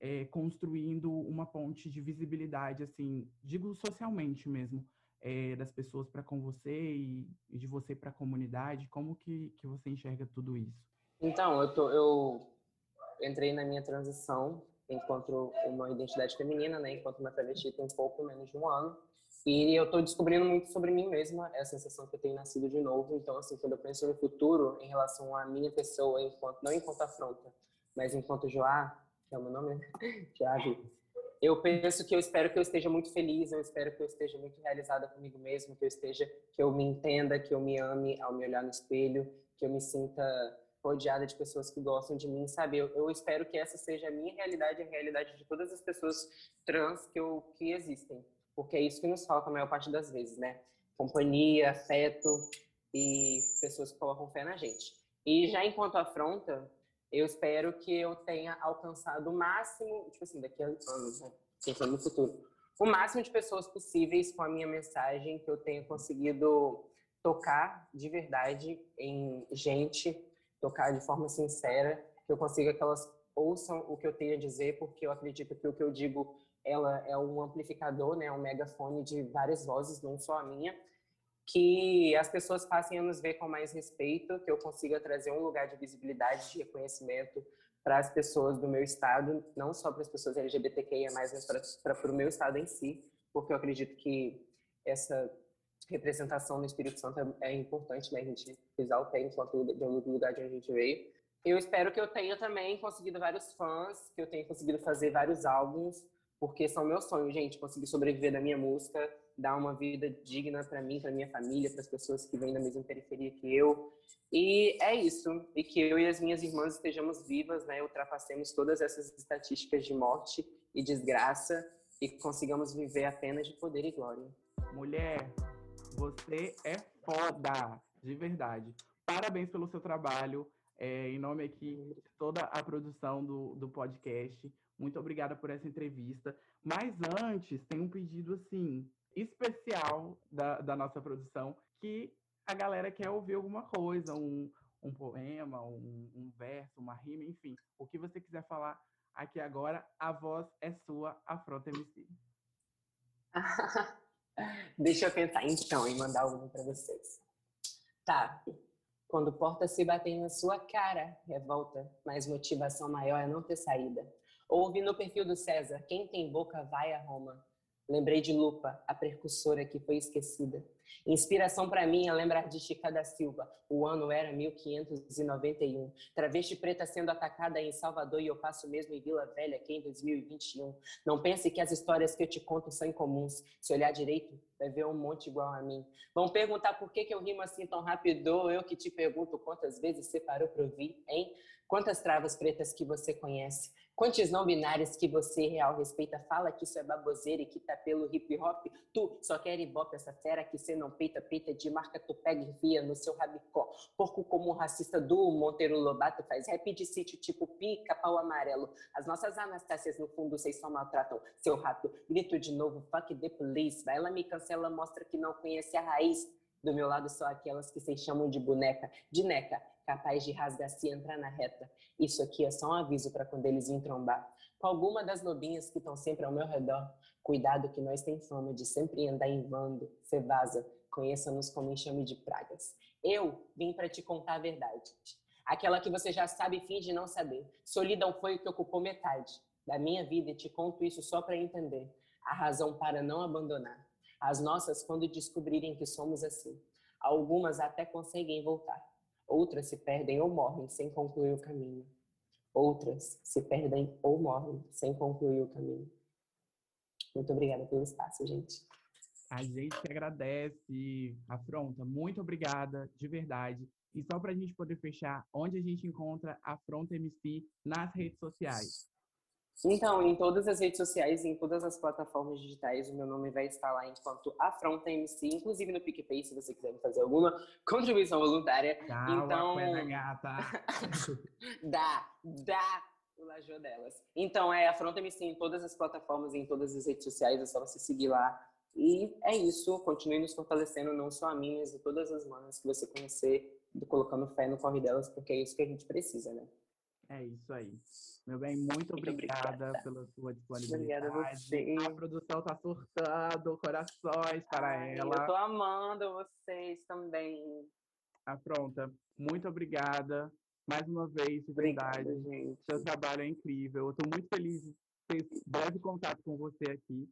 é, 0.00 0.24
construindo 0.26 1.10
uma 1.10 1.46
ponte 1.46 1.88
de 1.88 2.00
visibilidade, 2.00 2.82
assim, 2.82 3.28
digo 3.42 3.74
socialmente 3.74 4.48
mesmo, 4.48 4.86
é, 5.20 5.56
das 5.56 5.72
pessoas 5.72 6.08
para 6.08 6.22
com 6.22 6.40
você 6.40 6.94
e, 6.94 7.28
e 7.50 7.58
de 7.58 7.66
você 7.66 7.94
para 7.94 8.10
a 8.10 8.12
comunidade, 8.12 8.88
como 8.88 9.16
que, 9.16 9.54
que 9.58 9.66
você 9.66 9.90
enxerga 9.90 10.28
tudo 10.34 10.56
isso? 10.56 10.78
Então, 11.20 11.62
eu, 11.62 11.72
tô, 11.74 11.90
eu 11.90 12.52
entrei 13.22 13.52
na 13.52 13.64
minha 13.64 13.82
transição 13.82 14.62
enquanto 14.88 15.52
uma 15.66 15.90
identidade 15.90 16.36
feminina, 16.36 16.78
né, 16.78 16.92
enquanto 16.92 17.18
uma 17.18 17.30
travesti 17.30 17.72
tem 17.72 17.88
pouco 17.88 18.22
menos 18.24 18.50
de 18.50 18.56
um 18.56 18.68
ano, 18.68 18.96
e 19.44 19.78
eu 19.78 19.84
estou 19.84 20.02
descobrindo 20.02 20.44
muito 20.44 20.70
sobre 20.70 20.90
mim 20.90 21.08
mesma, 21.08 21.50
é 21.54 21.60
a 21.60 21.64
sensação 21.64 22.06
que 22.06 22.16
eu 22.16 22.20
tenho 22.20 22.34
nascido 22.34 22.68
de 22.68 22.80
novo. 22.80 23.14
Então, 23.14 23.36
assim, 23.38 23.56
quando 23.56 23.72
eu 23.72 23.78
penso 23.78 24.06
no 24.06 24.14
futuro, 24.14 24.78
em 24.80 24.88
relação 24.88 25.36
à 25.36 25.46
minha 25.46 25.70
pessoa, 25.70 26.20
enquanto 26.20 26.62
não 26.62 26.72
enquanto 26.72 27.00
afronta, 27.02 27.52
mas 27.96 28.12
enquanto 28.12 28.48
Joá, 28.48 29.05
é 29.34 29.38
o 29.38 29.42
meu 29.42 29.52
nome, 29.52 29.74
né? 29.74 29.90
Joavi, 30.38 30.78
eu 31.42 31.60
penso 31.60 32.06
que 32.06 32.14
eu 32.14 32.18
espero 32.18 32.50
que 32.50 32.58
eu 32.58 32.62
esteja 32.62 32.88
muito 32.88 33.12
feliz, 33.12 33.52
eu 33.52 33.60
espero 33.60 33.94
que 33.94 34.02
eu 34.02 34.06
esteja 34.06 34.38
muito 34.38 34.60
realizada 34.60 35.08
comigo 35.08 35.38
mesmo, 35.38 35.76
que 35.76 35.84
eu 35.84 35.88
esteja, 35.88 36.26
que 36.52 36.62
eu 36.62 36.72
me 36.72 36.84
entenda, 36.84 37.38
que 37.38 37.54
eu 37.54 37.60
me 37.60 37.78
ame 37.80 38.20
ao 38.22 38.32
me 38.32 38.46
olhar 38.46 38.62
no 38.62 38.70
espelho, 38.70 39.30
que 39.58 39.64
eu 39.64 39.70
me 39.70 39.80
sinta 39.80 40.22
rodeada 40.82 41.26
de 41.26 41.34
pessoas 41.34 41.70
que 41.70 41.80
gostam 41.80 42.16
de 42.16 42.28
mim, 42.28 42.46
sabe? 42.46 42.78
Eu, 42.78 42.88
eu 42.94 43.10
espero 43.10 43.44
que 43.44 43.58
essa 43.58 43.76
seja 43.76 44.08
a 44.08 44.10
minha 44.10 44.34
realidade, 44.34 44.82
a 44.82 44.86
realidade 44.86 45.36
de 45.36 45.44
todas 45.44 45.72
as 45.72 45.80
pessoas 45.80 46.28
trans 46.64 47.06
que, 47.08 47.18
eu, 47.18 47.42
que 47.56 47.72
existem 47.72 48.24
porque 48.56 48.76
é 48.78 48.80
isso 48.80 49.02
que 49.02 49.06
nos 49.06 49.26
falta 49.26 49.50
a 49.50 49.52
maior 49.52 49.68
parte 49.68 49.90
das 49.92 50.10
vezes, 50.10 50.38
né? 50.38 50.58
Companhia, 50.96 51.72
afeto 51.72 52.28
e 52.92 53.38
pessoas 53.60 53.92
que 53.92 53.98
colocam 53.98 54.30
fé 54.30 54.42
na 54.42 54.56
gente. 54.56 54.94
E 55.26 55.46
já 55.48 55.64
enquanto 55.64 55.96
afronta, 55.96 56.68
eu 57.18 57.26
espero 57.26 57.72
que 57.78 57.94
eu 58.00 58.14
tenha 58.16 58.56
alcançado 58.60 59.30
o 59.30 59.32
máximo, 59.32 60.08
tipo 60.10 60.24
assim, 60.24 60.40
daqui 60.40 60.62
a 60.62 60.66
anos, 60.66 61.20
né? 61.20 61.32
Pensando 61.64 61.92
no 61.92 61.98
futuro, 61.98 62.44
o 62.78 62.86
máximo 62.86 63.22
de 63.22 63.30
pessoas 63.30 63.66
possíveis 63.66 64.32
com 64.32 64.42
a 64.42 64.48
minha 64.48 64.66
mensagem, 64.66 65.38
que 65.38 65.50
eu 65.50 65.56
tenha 65.56 65.82
conseguido 65.84 66.84
tocar 67.22 67.88
de 67.92 68.08
verdade 68.08 68.78
em 68.98 69.46
gente, 69.50 70.16
tocar 70.60 70.92
de 70.92 71.04
forma 71.04 71.28
sincera, 71.28 71.96
que 72.26 72.32
eu 72.32 72.36
consiga 72.36 72.74
que 72.74 72.82
elas 72.82 73.08
ouçam 73.34 73.84
o 73.88 73.96
que 73.96 74.06
eu 74.06 74.12
tenho 74.12 74.34
a 74.34 74.40
dizer, 74.40 74.78
porque 74.78 75.06
eu 75.06 75.10
acredito 75.10 75.54
que 75.54 75.66
o 75.66 75.72
que 75.72 75.82
eu 75.82 75.90
digo 75.90 76.38
ela 76.64 76.98
é 77.06 77.16
um 77.16 77.40
amplificador, 77.40 78.16
né, 78.16 78.30
um 78.30 78.38
megafone 78.38 79.02
de 79.04 79.22
várias 79.24 79.64
vozes, 79.64 80.02
não 80.02 80.18
só 80.18 80.38
a 80.38 80.44
minha, 80.44 80.76
que 81.46 82.14
as 82.16 82.28
pessoas 82.28 82.66
passem 82.66 82.98
a 82.98 83.02
nos 83.02 83.20
ver 83.20 83.34
com 83.34 83.48
mais 83.48 83.72
respeito, 83.72 84.38
que 84.40 84.50
eu 84.50 84.58
consiga 84.58 84.98
trazer 84.98 85.30
um 85.30 85.40
lugar 85.40 85.68
de 85.68 85.76
visibilidade, 85.76 86.50
de 86.52 86.58
reconhecimento 86.58 87.44
para 87.84 87.98
as 87.98 88.10
pessoas 88.10 88.58
do 88.58 88.66
meu 88.66 88.82
estado, 88.82 89.44
não 89.56 89.72
só 89.72 89.92
para 89.92 90.02
as 90.02 90.08
pessoas 90.08 90.36
LGBTQIA+, 90.36 91.08
mas 91.12 91.46
para 91.82 92.10
o 92.10 92.14
meu 92.14 92.28
estado 92.28 92.58
em 92.58 92.66
si, 92.66 93.04
porque 93.32 93.52
eu 93.52 93.56
acredito 93.56 93.94
que 93.94 94.44
essa 94.84 95.30
representação 95.88 96.58
no 96.58 96.66
Espírito 96.66 96.98
Santo 96.98 97.20
é, 97.20 97.50
é 97.50 97.54
importante, 97.54 98.12
né? 98.12 98.20
A 98.20 98.24
gente 98.24 98.58
pisar 98.76 98.98
o 98.98 99.06
pé 99.06 99.20
enquanto 99.20 99.64
de 99.64 100.10
lugar 100.10 100.34
de 100.34 100.40
onde 100.40 100.48
a 100.48 100.54
gente 100.54 100.72
veio. 100.72 101.06
Eu 101.44 101.56
espero 101.56 101.92
que 101.92 102.00
eu 102.00 102.08
tenha 102.08 102.36
também 102.36 102.76
conseguido 102.78 103.20
vários 103.20 103.52
fãs, 103.52 104.10
que 104.16 104.20
eu 104.20 104.26
tenha 104.26 104.44
conseguido 104.44 104.80
fazer 104.80 105.10
vários 105.10 105.46
álbuns, 105.46 106.04
porque 106.38 106.68
são 106.68 106.84
meus 106.84 107.04
sonhos, 107.04 107.32
gente, 107.32 107.58
conseguir 107.58 107.86
sobreviver 107.86 108.32
da 108.32 108.40
minha 108.40 108.58
música, 108.58 108.98
dar 109.36 109.56
uma 109.56 109.74
vida 109.74 110.10
digna 110.24 110.64
para 110.64 110.82
mim, 110.82 111.00
para 111.00 111.10
minha 111.10 111.28
família, 111.30 111.70
para 111.70 111.80
as 111.80 111.88
pessoas 111.88 112.26
que 112.26 112.36
vêm 112.36 112.52
da 112.52 112.60
mesma 112.60 112.82
periferia 112.82 113.30
que 113.30 113.54
eu. 113.54 113.92
E 114.32 114.76
é 114.82 114.94
isso, 114.94 115.46
e 115.54 115.62
que 115.62 115.80
eu 115.80 115.98
e 115.98 116.06
as 116.06 116.20
minhas 116.20 116.42
irmãs 116.42 116.74
estejamos 116.74 117.26
vivas, 117.26 117.64
né, 117.66 117.82
ultrapassemos 117.82 118.52
todas 118.52 118.80
essas 118.80 119.16
estatísticas 119.16 119.84
de 119.84 119.94
morte 119.94 120.44
e 120.74 120.82
desgraça 120.82 121.64
e 122.00 122.08
consigamos 122.08 122.74
viver 122.74 123.04
apenas 123.04 123.46
de 123.46 123.54
poder 123.54 123.84
e 123.84 123.92
glória. 123.92 124.28
Mulher, 124.72 125.30
você 125.96 126.54
é 126.64 126.76
foda, 127.04 127.80
de 128.02 128.14
verdade. 128.14 128.74
Parabéns 129.06 129.48
pelo 129.48 129.68
seu 129.68 129.80
trabalho. 129.80 130.46
É, 130.78 131.08
em 131.08 131.18
nome 131.18 131.44
aqui 131.44 131.94
de 131.94 132.02
toda 132.18 132.40
a 132.40 132.62
produção 132.62 133.24
do, 133.24 133.54
do 133.54 133.68
podcast. 133.68 134.52
Muito 134.78 134.98
obrigada 134.98 135.34
por 135.34 135.50
essa 135.50 135.66
entrevista. 135.66 136.36
Mas 136.62 136.94
antes, 137.22 137.64
tem 137.66 137.80
um 137.80 137.88
pedido 137.88 138.34
assim 138.34 138.90
especial 139.14 140.18
da, 140.30 140.60
da 140.60 140.76
nossa 140.76 141.00
produção 141.00 141.56
que 141.78 142.14
a 142.46 142.54
galera 142.54 142.90
quer 142.90 143.10
ouvir 143.10 143.34
alguma 143.34 143.62
coisa, 143.62 144.14
um, 144.14 144.52
um 144.82 144.94
poema, 144.94 145.62
um, 145.62 146.10
um 146.14 146.32
verso, 146.36 146.80
uma 146.80 146.94
rima, 146.94 147.24
enfim. 147.24 147.56
O 147.78 147.86
que 147.86 147.98
você 147.98 148.20
quiser 148.20 148.46
falar 148.46 148.80
aqui 149.14 149.40
agora, 149.40 149.84
a 149.98 150.12
voz 150.12 150.46
é 150.60 150.72
sua, 150.72 151.20
Afronta 151.26 151.70
MC. 151.70 152.06
Deixa 154.78 155.06
eu 155.06 155.12
pensar 155.12 155.44
então 155.44 155.88
em 155.88 155.96
mandar 155.96 156.26
um 156.26 156.48
para 156.48 156.62
vocês. 156.62 157.20
Tá. 158.04 158.44
Quando 159.08 159.32
portas 159.32 159.74
se 159.74 159.84
batem 159.84 160.20
na 160.20 160.28
sua 160.28 160.58
cara, 160.58 161.16
revolta, 161.26 161.90
mas 162.04 162.26
motivação 162.26 162.90
maior 162.90 163.18
é 163.20 163.26
não 163.26 163.42
ter 163.42 163.56
saída. 163.56 164.06
Ouve 164.48 164.80
no 164.80 164.94
perfil 164.94 165.24
do 165.24 165.36
César, 165.36 165.84
quem 165.88 166.06
tem 166.06 166.30
boca 166.30 166.62
vai 166.64 166.92
a 166.92 167.00
Roma. 167.00 167.44
Lembrei 167.88 168.20
de 168.20 168.32
Lupa, 168.32 168.82
a 168.86 168.94
percussora 168.94 169.64
que 169.64 169.78
foi 169.78 169.96
esquecida. 169.96 170.64
Inspiração 171.06 171.70
para 171.70 171.86
mim 171.86 172.08
é 172.08 172.12
lembrar 172.12 172.48
de 172.48 172.58
Chica 172.58 172.90
da 172.90 173.04
Silva. 173.04 173.48
O 173.68 173.86
ano 173.86 174.10
era 174.10 174.32
1591. 174.32 175.92
Travesti 176.14 176.56
preta 176.56 176.84
sendo 176.84 177.10
atacada 177.10 177.60
em 177.60 177.70
Salvador 177.70 178.20
e 178.20 178.26
eu 178.26 178.36
passo 178.36 178.68
mesmo 178.68 178.92
em 178.92 179.00
Vila 179.00 179.24
Velha 179.36 179.56
aqui 179.56 179.74
em 179.74 179.80
2021. 179.82 180.74
Não 181.04 181.22
pense 181.22 181.48
que 181.48 181.60
as 181.60 181.70
histórias 181.70 182.16
que 182.16 182.24
eu 182.24 182.28
te 182.28 182.40
conto 182.40 182.72
são 182.72 182.88
incomuns. 182.88 183.44
Se 183.60 183.72
olhar 183.72 183.92
direito, 183.92 184.36
vai 184.58 184.68
ver 184.70 184.86
um 184.86 184.94
monte 184.94 185.28
igual 185.28 185.52
a 185.52 185.62
mim. 185.62 185.86
Vão 186.12 186.28
perguntar 186.28 186.74
por 186.74 186.90
que, 186.90 187.04
que 187.04 187.14
eu 187.14 187.22
rimo 187.22 187.42
assim 187.42 187.66
tão 187.66 187.82
rápido. 187.82 188.50
Eu 188.50 188.64
que 188.64 188.74
te 188.74 188.90
pergunto 188.90 189.38
quantas 189.38 189.80
vezes 189.80 190.06
você 190.06 190.18
parou 190.18 190.48
para 190.48 190.64
ouvir, 190.64 191.00
hein? 191.08 191.32
Quantas 191.68 192.00
travas 192.00 192.36
pretas 192.36 192.72
que 192.72 192.84
você 192.84 193.12
conhece? 193.12 193.72
Quantos 193.96 194.30
não 194.30 194.44
binários 194.44 194.94
que 194.94 195.08
você 195.08 195.46
real 195.46 195.78
respeita 195.78 196.18
fala 196.28 196.52
que 196.52 196.64
isso 196.64 196.78
é 196.78 196.82
baboseira 196.82 197.40
e 197.40 197.46
que 197.46 197.58
tá 197.58 197.74
pelo 197.78 198.14
hip 198.14 198.38
hop? 198.38 198.66
Tu 198.92 199.18
só 199.22 199.38
quer 199.38 199.58
ibope 199.58 199.96
essa 199.96 200.12
fera 200.12 200.44
que 200.44 200.58
cê 200.58 200.76
não 200.76 200.90
peita, 200.90 201.18
peita 201.22 201.54
de 201.54 201.70
marca, 201.70 201.98
tu 201.98 202.14
pega 202.14 202.42
e 202.42 202.52
via 202.60 202.82
no 202.82 202.94
seu 202.94 203.16
rabicó. 203.16 203.72
Porco 203.96 204.22
como 204.22 204.52
racista 204.52 205.00
do 205.00 205.30
Monteiro 205.30 205.78
Lobato 205.78 206.22
faz 206.24 206.46
rap 206.46 206.74
de 206.74 206.84
sítio 206.84 207.18
tipo 207.18 207.46
pica, 207.46 207.94
pau 207.94 208.18
amarelo. 208.18 208.68
As 208.94 209.06
nossas 209.06 209.38
Anastácias 209.38 209.98
no 209.98 210.08
fundo 210.08 210.36
vocês 210.36 210.60
só 210.60 210.68
maltratam. 210.68 211.18
Seu 211.38 211.56
rato, 211.56 211.90
grito 212.06 212.38
de 212.38 212.52
novo, 212.52 212.86
fuck 212.90 213.14
the 213.14 213.30
police. 213.30 213.82
Vai 213.82 213.96
ela 213.96 214.10
me 214.10 214.24
cancela, 214.24 214.68
mostra 214.68 215.06
que 215.06 215.16
não 215.16 215.32
conhece 215.32 215.74
a 215.74 215.80
raiz. 215.80 216.18
Do 216.62 216.74
meu 216.74 216.86
lado 216.86 217.08
só 217.08 217.24
aquelas 217.26 217.70
que 217.70 217.80
vocês 217.80 218.02
chamam 218.02 218.28
de 218.28 218.40
boneca, 218.40 218.90
de 219.10 219.24
neca, 219.24 219.58
capaz 219.86 220.24
de 220.24 220.32
rasgar-se 220.32 220.88
e 220.88 220.90
entrar 220.90 221.16
na 221.16 221.28
reta. 221.28 221.70
Isso 221.98 222.20
aqui 222.20 222.44
é 222.44 222.50
só 222.50 222.68
um 222.68 222.72
aviso 222.72 223.12
para 223.12 223.24
quando 223.24 223.46
eles 223.46 223.68
vêm 223.68 223.80
trombar. 223.80 224.28
Com 224.58 224.66
alguma 224.66 225.04
das 225.04 225.22
lobinhas 225.22 225.70
que 225.70 225.78
estão 225.78 225.96
sempre 225.96 226.24
ao 226.24 226.32
meu 226.32 226.46
redor, 226.46 226.92
cuidado 227.22 227.70
que 227.70 227.80
nós 227.80 228.02
tem 228.02 228.20
fama 228.20 228.52
de 228.52 228.66
sempre 228.66 229.06
andar 229.06 229.28
em 229.28 229.42
bando, 229.42 229.88
cê 230.02 230.20
vaza, 230.20 230.66
conheça-nos 230.90 231.50
como 231.50 231.70
enxame 231.70 232.04
de 232.04 232.16
pragas. 232.16 232.74
Eu 233.02 233.46
vim 233.56 233.72
para 233.72 233.88
te 233.88 234.02
contar 234.02 234.34
a 234.34 234.38
verdade. 234.40 234.90
Aquela 235.44 235.80
que 235.80 235.88
você 235.90 236.10
já 236.10 236.26
sabe 236.26 236.56
e 236.56 236.66
finge 236.66 236.92
não 236.92 237.06
saber. 237.06 237.48
Solidão 237.64 238.12
foi 238.14 238.34
o 238.34 238.38
que 238.40 238.48
ocupou 238.48 238.80
metade 238.80 239.40
da 239.64 239.78
minha 239.78 240.04
vida 240.04 240.30
e 240.30 240.34
te 240.34 240.48
conto 240.48 240.84
isso 240.84 241.02
só 241.02 241.22
para 241.22 241.36
entender. 241.36 241.88
A 242.24 242.34
razão 242.34 242.76
para 242.76 243.02
não 243.02 243.20
abandonar. 243.20 243.86
As 244.20 244.40
nossas, 244.40 244.82
quando 244.82 245.06
descobrirem 245.06 245.76
que 245.76 245.86
somos 245.86 246.24
assim. 246.24 246.60
Algumas 247.00 247.60
até 247.60 247.84
conseguem 247.84 248.42
voltar 248.42 248.82
Outras 249.26 249.68
se 249.68 249.76
perdem 249.76 250.20
ou 250.20 250.28
morrem 250.28 250.68
sem 250.68 250.90
concluir 250.90 251.34
o 251.34 251.40
caminho. 251.40 251.86
Outras 252.54 253.20
se 253.22 253.42
perdem 253.42 253.98
ou 254.02 254.18
morrem 254.18 254.64
sem 254.70 254.94
concluir 254.94 255.42
o 255.42 255.48
caminho. 255.48 255.90
Muito 257.14 257.32
obrigada 257.32 257.66
pelo 257.66 257.82
espaço, 257.82 258.26
gente. 258.26 258.64
A 259.30 259.42
gente 259.42 259.80
que 259.80 259.90
agradece, 259.90 261.18
Afronta. 261.28 261.84
Muito 261.84 262.20
obrigada, 262.20 262.90
de 262.96 263.08
verdade. 263.08 263.68
E 263.94 264.02
só 264.04 264.20
para 264.20 264.30
a 264.30 264.34
gente 264.34 264.54
poder 264.54 264.76
fechar, 264.76 265.26
onde 265.32 265.58
a 265.58 265.62
gente 265.62 265.86
encontra 265.86 266.38
a 266.44 266.52
Afronta 266.52 266.94
MC 266.94 267.44
nas 267.64 267.92
redes 267.94 268.18
sociais? 268.18 268.88
Então, 269.64 270.02
em 270.02 270.14
todas 270.14 270.46
as 270.46 270.60
redes 270.60 270.76
sociais, 270.76 271.24
em 271.24 271.34
todas 271.34 271.64
as 271.64 271.78
plataformas 271.78 272.40
digitais, 272.40 272.90
o 272.90 272.94
meu 272.94 273.06
nome 273.06 273.30
vai 273.30 273.46
estar 273.46 273.72
lá 273.72 273.88
enquanto 273.88 274.34
Afronta 274.38 274.90
MC, 274.90 275.28
inclusive 275.28 275.72
no 275.72 275.80
PicPay, 275.80 276.24
se 276.24 276.34
você 276.34 276.52
quiser 276.52 276.78
fazer 276.80 277.00
alguma 277.00 277.34
contribuição 277.66 278.18
voluntária. 278.18 278.74
Calma, 278.86 279.24
então, 279.24 279.56
gata. 279.88 280.36
dá, 281.62 282.06
dá 282.22 282.82
o 283.16 283.24
lajô 283.24 283.58
delas. 283.58 283.94
Então, 284.14 284.52
é 284.52 284.68
Afronta 284.68 285.00
MC 285.00 285.24
em 285.24 285.34
todas 285.34 285.64
as 285.64 285.74
plataformas, 285.74 286.34
em 286.34 286.44
todas 286.44 286.76
as 286.76 286.86
redes 286.86 287.04
sociais, 287.04 287.40
é 287.40 287.46
só 287.46 287.58
você 287.60 287.78
seguir 287.78 288.08
lá. 288.08 288.38
E 288.74 289.10
é 289.24 289.34
isso, 289.34 289.78
continue 289.80 290.18
nos 290.18 290.34
fortalecendo, 290.34 290.92
não 290.92 291.10
só 291.10 291.30
a 291.30 291.34
mim, 291.34 291.56
mas 291.58 291.74
a 291.74 291.78
todas 291.78 292.12
as 292.12 292.26
manas 292.26 292.58
que 292.58 292.66
você 292.66 292.86
conhecer, 292.86 293.58
colocando 293.88 294.26
fé 294.34 294.46
no 294.46 294.58
corre 294.58 294.80
delas, 294.80 295.08
porque 295.08 295.32
é 295.32 295.40
isso 295.40 295.56
que 295.56 295.62
a 295.62 295.66
gente 295.66 295.86
precisa, 295.86 296.30
né? 296.30 296.46
É 297.08 297.24
isso 297.24 297.52
aí. 297.52 297.72
Meu 298.26 298.38
bem, 298.38 298.56
muito, 298.56 298.92
obrigada, 298.92 299.70
obrigada, 299.70 299.82
pela 299.82 300.06
sua 300.06 300.34
disponibilidade. 300.34 301.06
Obrigada 301.06 301.28
a 301.28 301.34
você. 301.34 301.76
A 301.86 301.90
produção 301.90 302.42
tá 302.42 302.56
surtando 302.56 303.58
corações 303.58 304.44
para 304.50 304.68
Ai, 304.68 304.98
ela. 304.98 305.14
Eu 305.14 305.26
tô 305.26 305.36
amando 305.36 306.12
vocês 306.14 306.80
também. 306.88 307.68
Afronta, 308.24 308.92
muito 309.16 309.46
obrigada. 309.48 310.32
Mais 310.68 310.88
uma 310.88 311.06
vez, 311.06 311.46
de 311.46 311.52
verdade. 311.52 312.10
Obrigada, 312.10 312.20
gente. 312.22 312.58
Seu 312.68 312.82
trabalho 312.82 313.22
é 313.22 313.28
incrível. 313.28 313.88
Eu 313.88 313.94
tô 313.94 314.08
muito 314.12 314.28
feliz 314.28 314.60
de 314.60 314.74
ter 315.06 315.28
breve 315.46 315.78
contato 315.78 316.20
com 316.24 316.36
você 316.36 316.72
aqui. 316.72 317.08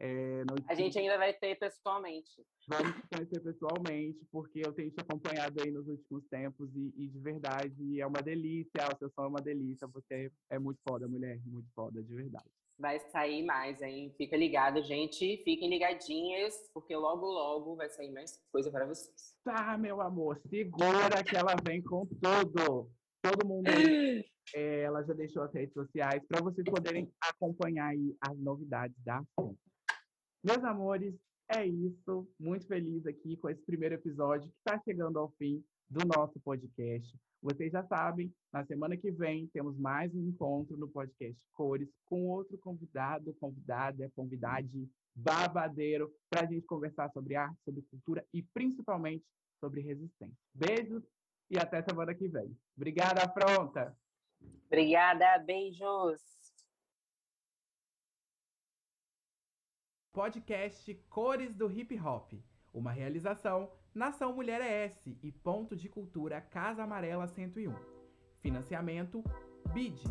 É, 0.00 0.42
a 0.68 0.74
gente 0.74 0.98
ainda 0.98 1.16
vai 1.16 1.32
ter 1.32 1.56
pessoalmente. 1.56 2.44
Vamos 2.66 2.94
te 2.94 3.02
conhecer 3.08 3.40
pessoalmente, 3.40 4.18
porque 4.30 4.60
eu 4.64 4.72
tenho 4.72 4.90
te 4.90 5.00
acompanhado 5.00 5.62
aí 5.62 5.70
nos 5.70 5.86
últimos 5.86 6.26
tempos 6.28 6.74
e, 6.74 6.92
e, 6.96 7.08
de 7.08 7.18
verdade 7.18 8.00
é 8.00 8.06
uma 8.06 8.22
delícia, 8.22 8.88
o 8.92 8.98
seu 8.98 9.10
som 9.10 9.24
é 9.24 9.28
uma 9.28 9.40
delícia, 9.40 9.86
você 9.86 10.32
é 10.50 10.58
muito 10.58 10.80
foda, 10.88 11.06
mulher, 11.06 11.40
muito 11.44 11.68
foda, 11.74 12.02
de 12.02 12.14
verdade. 12.14 12.50
Vai 12.78 12.98
sair 13.10 13.44
mais, 13.44 13.80
hein? 13.82 14.12
Fica 14.16 14.36
ligado, 14.36 14.82
gente, 14.82 15.42
fiquem 15.44 15.68
ligadinhas, 15.68 16.54
porque 16.72 16.96
logo, 16.96 17.26
logo 17.26 17.76
vai 17.76 17.88
sair 17.90 18.10
mais 18.10 18.40
coisa 18.50 18.70
para 18.70 18.86
vocês. 18.86 19.36
Tá, 19.44 19.76
meu 19.78 20.00
amor, 20.00 20.40
segura 20.48 21.22
que 21.22 21.36
ela 21.36 21.54
vem 21.64 21.82
com 21.82 22.06
tudo. 22.06 22.90
Todo 23.22 23.46
mundo 23.46 23.68
é, 24.54 24.80
ela 24.80 25.04
já 25.04 25.12
deixou 25.12 25.42
as 25.44 25.52
redes 25.52 25.74
sociais 25.74 26.24
para 26.26 26.42
vocês 26.42 26.64
poderem 26.64 27.08
acompanhar 27.20 27.88
aí 27.88 28.16
as 28.20 28.36
novidades 28.38 28.96
da 29.04 29.18
ação. 29.18 29.56
Meus 30.42 30.64
amores, 30.64 31.14
é 31.48 31.64
isso. 31.66 32.26
Muito 32.38 32.66
feliz 32.66 33.06
aqui 33.06 33.36
com 33.36 33.48
esse 33.48 33.62
primeiro 33.62 33.94
episódio 33.94 34.50
que 34.50 34.58
está 34.58 34.80
chegando 34.82 35.18
ao 35.18 35.30
fim. 35.38 35.62
do 35.90 36.06
nosso 36.16 36.40
podcast. 36.40 37.14
Vocês 37.42 37.70
já 37.70 37.84
sabem, 37.84 38.32
na 38.50 38.64
semana 38.64 38.96
que 38.96 39.10
vem 39.10 39.46
temos 39.48 39.76
mais 39.76 40.14
um 40.14 40.26
encontro 40.26 40.74
no 40.76 40.88
podcast 40.88 41.38
Cores 41.52 41.90
com 42.06 42.28
outro 42.28 42.56
convidado, 42.56 43.34
convidada, 43.34 44.10
convidade 44.16 44.88
babadeiro 45.14 46.10
para 46.30 46.46
a 46.46 46.46
gente 46.46 46.64
conversar 46.64 47.10
sobre 47.10 47.36
arte, 47.36 47.58
sobre 47.62 47.82
cultura 47.82 48.24
e 48.32 48.42
principalmente 48.42 49.24
sobre 49.60 49.82
resistência. 49.82 50.34
Beijos 50.54 51.04
e 51.50 51.58
até 51.58 51.82
semana 51.82 52.14
que 52.14 52.26
vem. 52.26 52.56
Obrigada, 52.74 53.22
Afronta! 53.22 53.94
Obrigada, 54.66 55.38
beijos! 55.44 56.41
Podcast 60.12 60.94
Cores 61.08 61.54
do 61.54 61.70
Hip 61.72 61.98
Hop, 61.98 62.34
uma 62.74 62.92
realização 62.92 63.70
Nação 63.94 64.34
Mulher 64.34 64.60
ES 64.60 65.06
e 65.22 65.32
Ponto 65.32 65.74
de 65.74 65.88
Cultura 65.88 66.38
Casa 66.38 66.82
Amarela 66.82 67.26
101. 67.26 67.74
Financiamento 68.42 69.24
BID, 69.72 70.02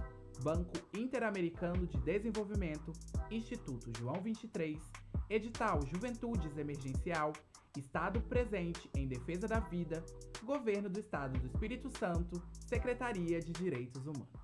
Banco 0.44 0.74
Interamericano 0.98 1.86
de 1.86 2.00
Desenvolvimento, 2.00 2.92
Instituto 3.30 3.92
João 4.00 4.20
23, 4.20 4.80
Edital 5.30 5.80
Juventudes 5.86 6.58
Emergencial, 6.58 7.32
Estado 7.78 8.20
presente 8.22 8.90
em 8.98 9.08
defesa 9.08 9.48
da 9.48 9.60
vida, 9.60 10.04
Governo 10.44 10.90
do 10.90 11.00
Estado 11.00 11.38
do 11.38 11.46
Espírito 11.46 11.96
Santo, 11.96 12.42
Secretaria 12.66 13.40
de 13.40 13.52
Direitos 13.52 14.08
Humanos. 14.08 14.41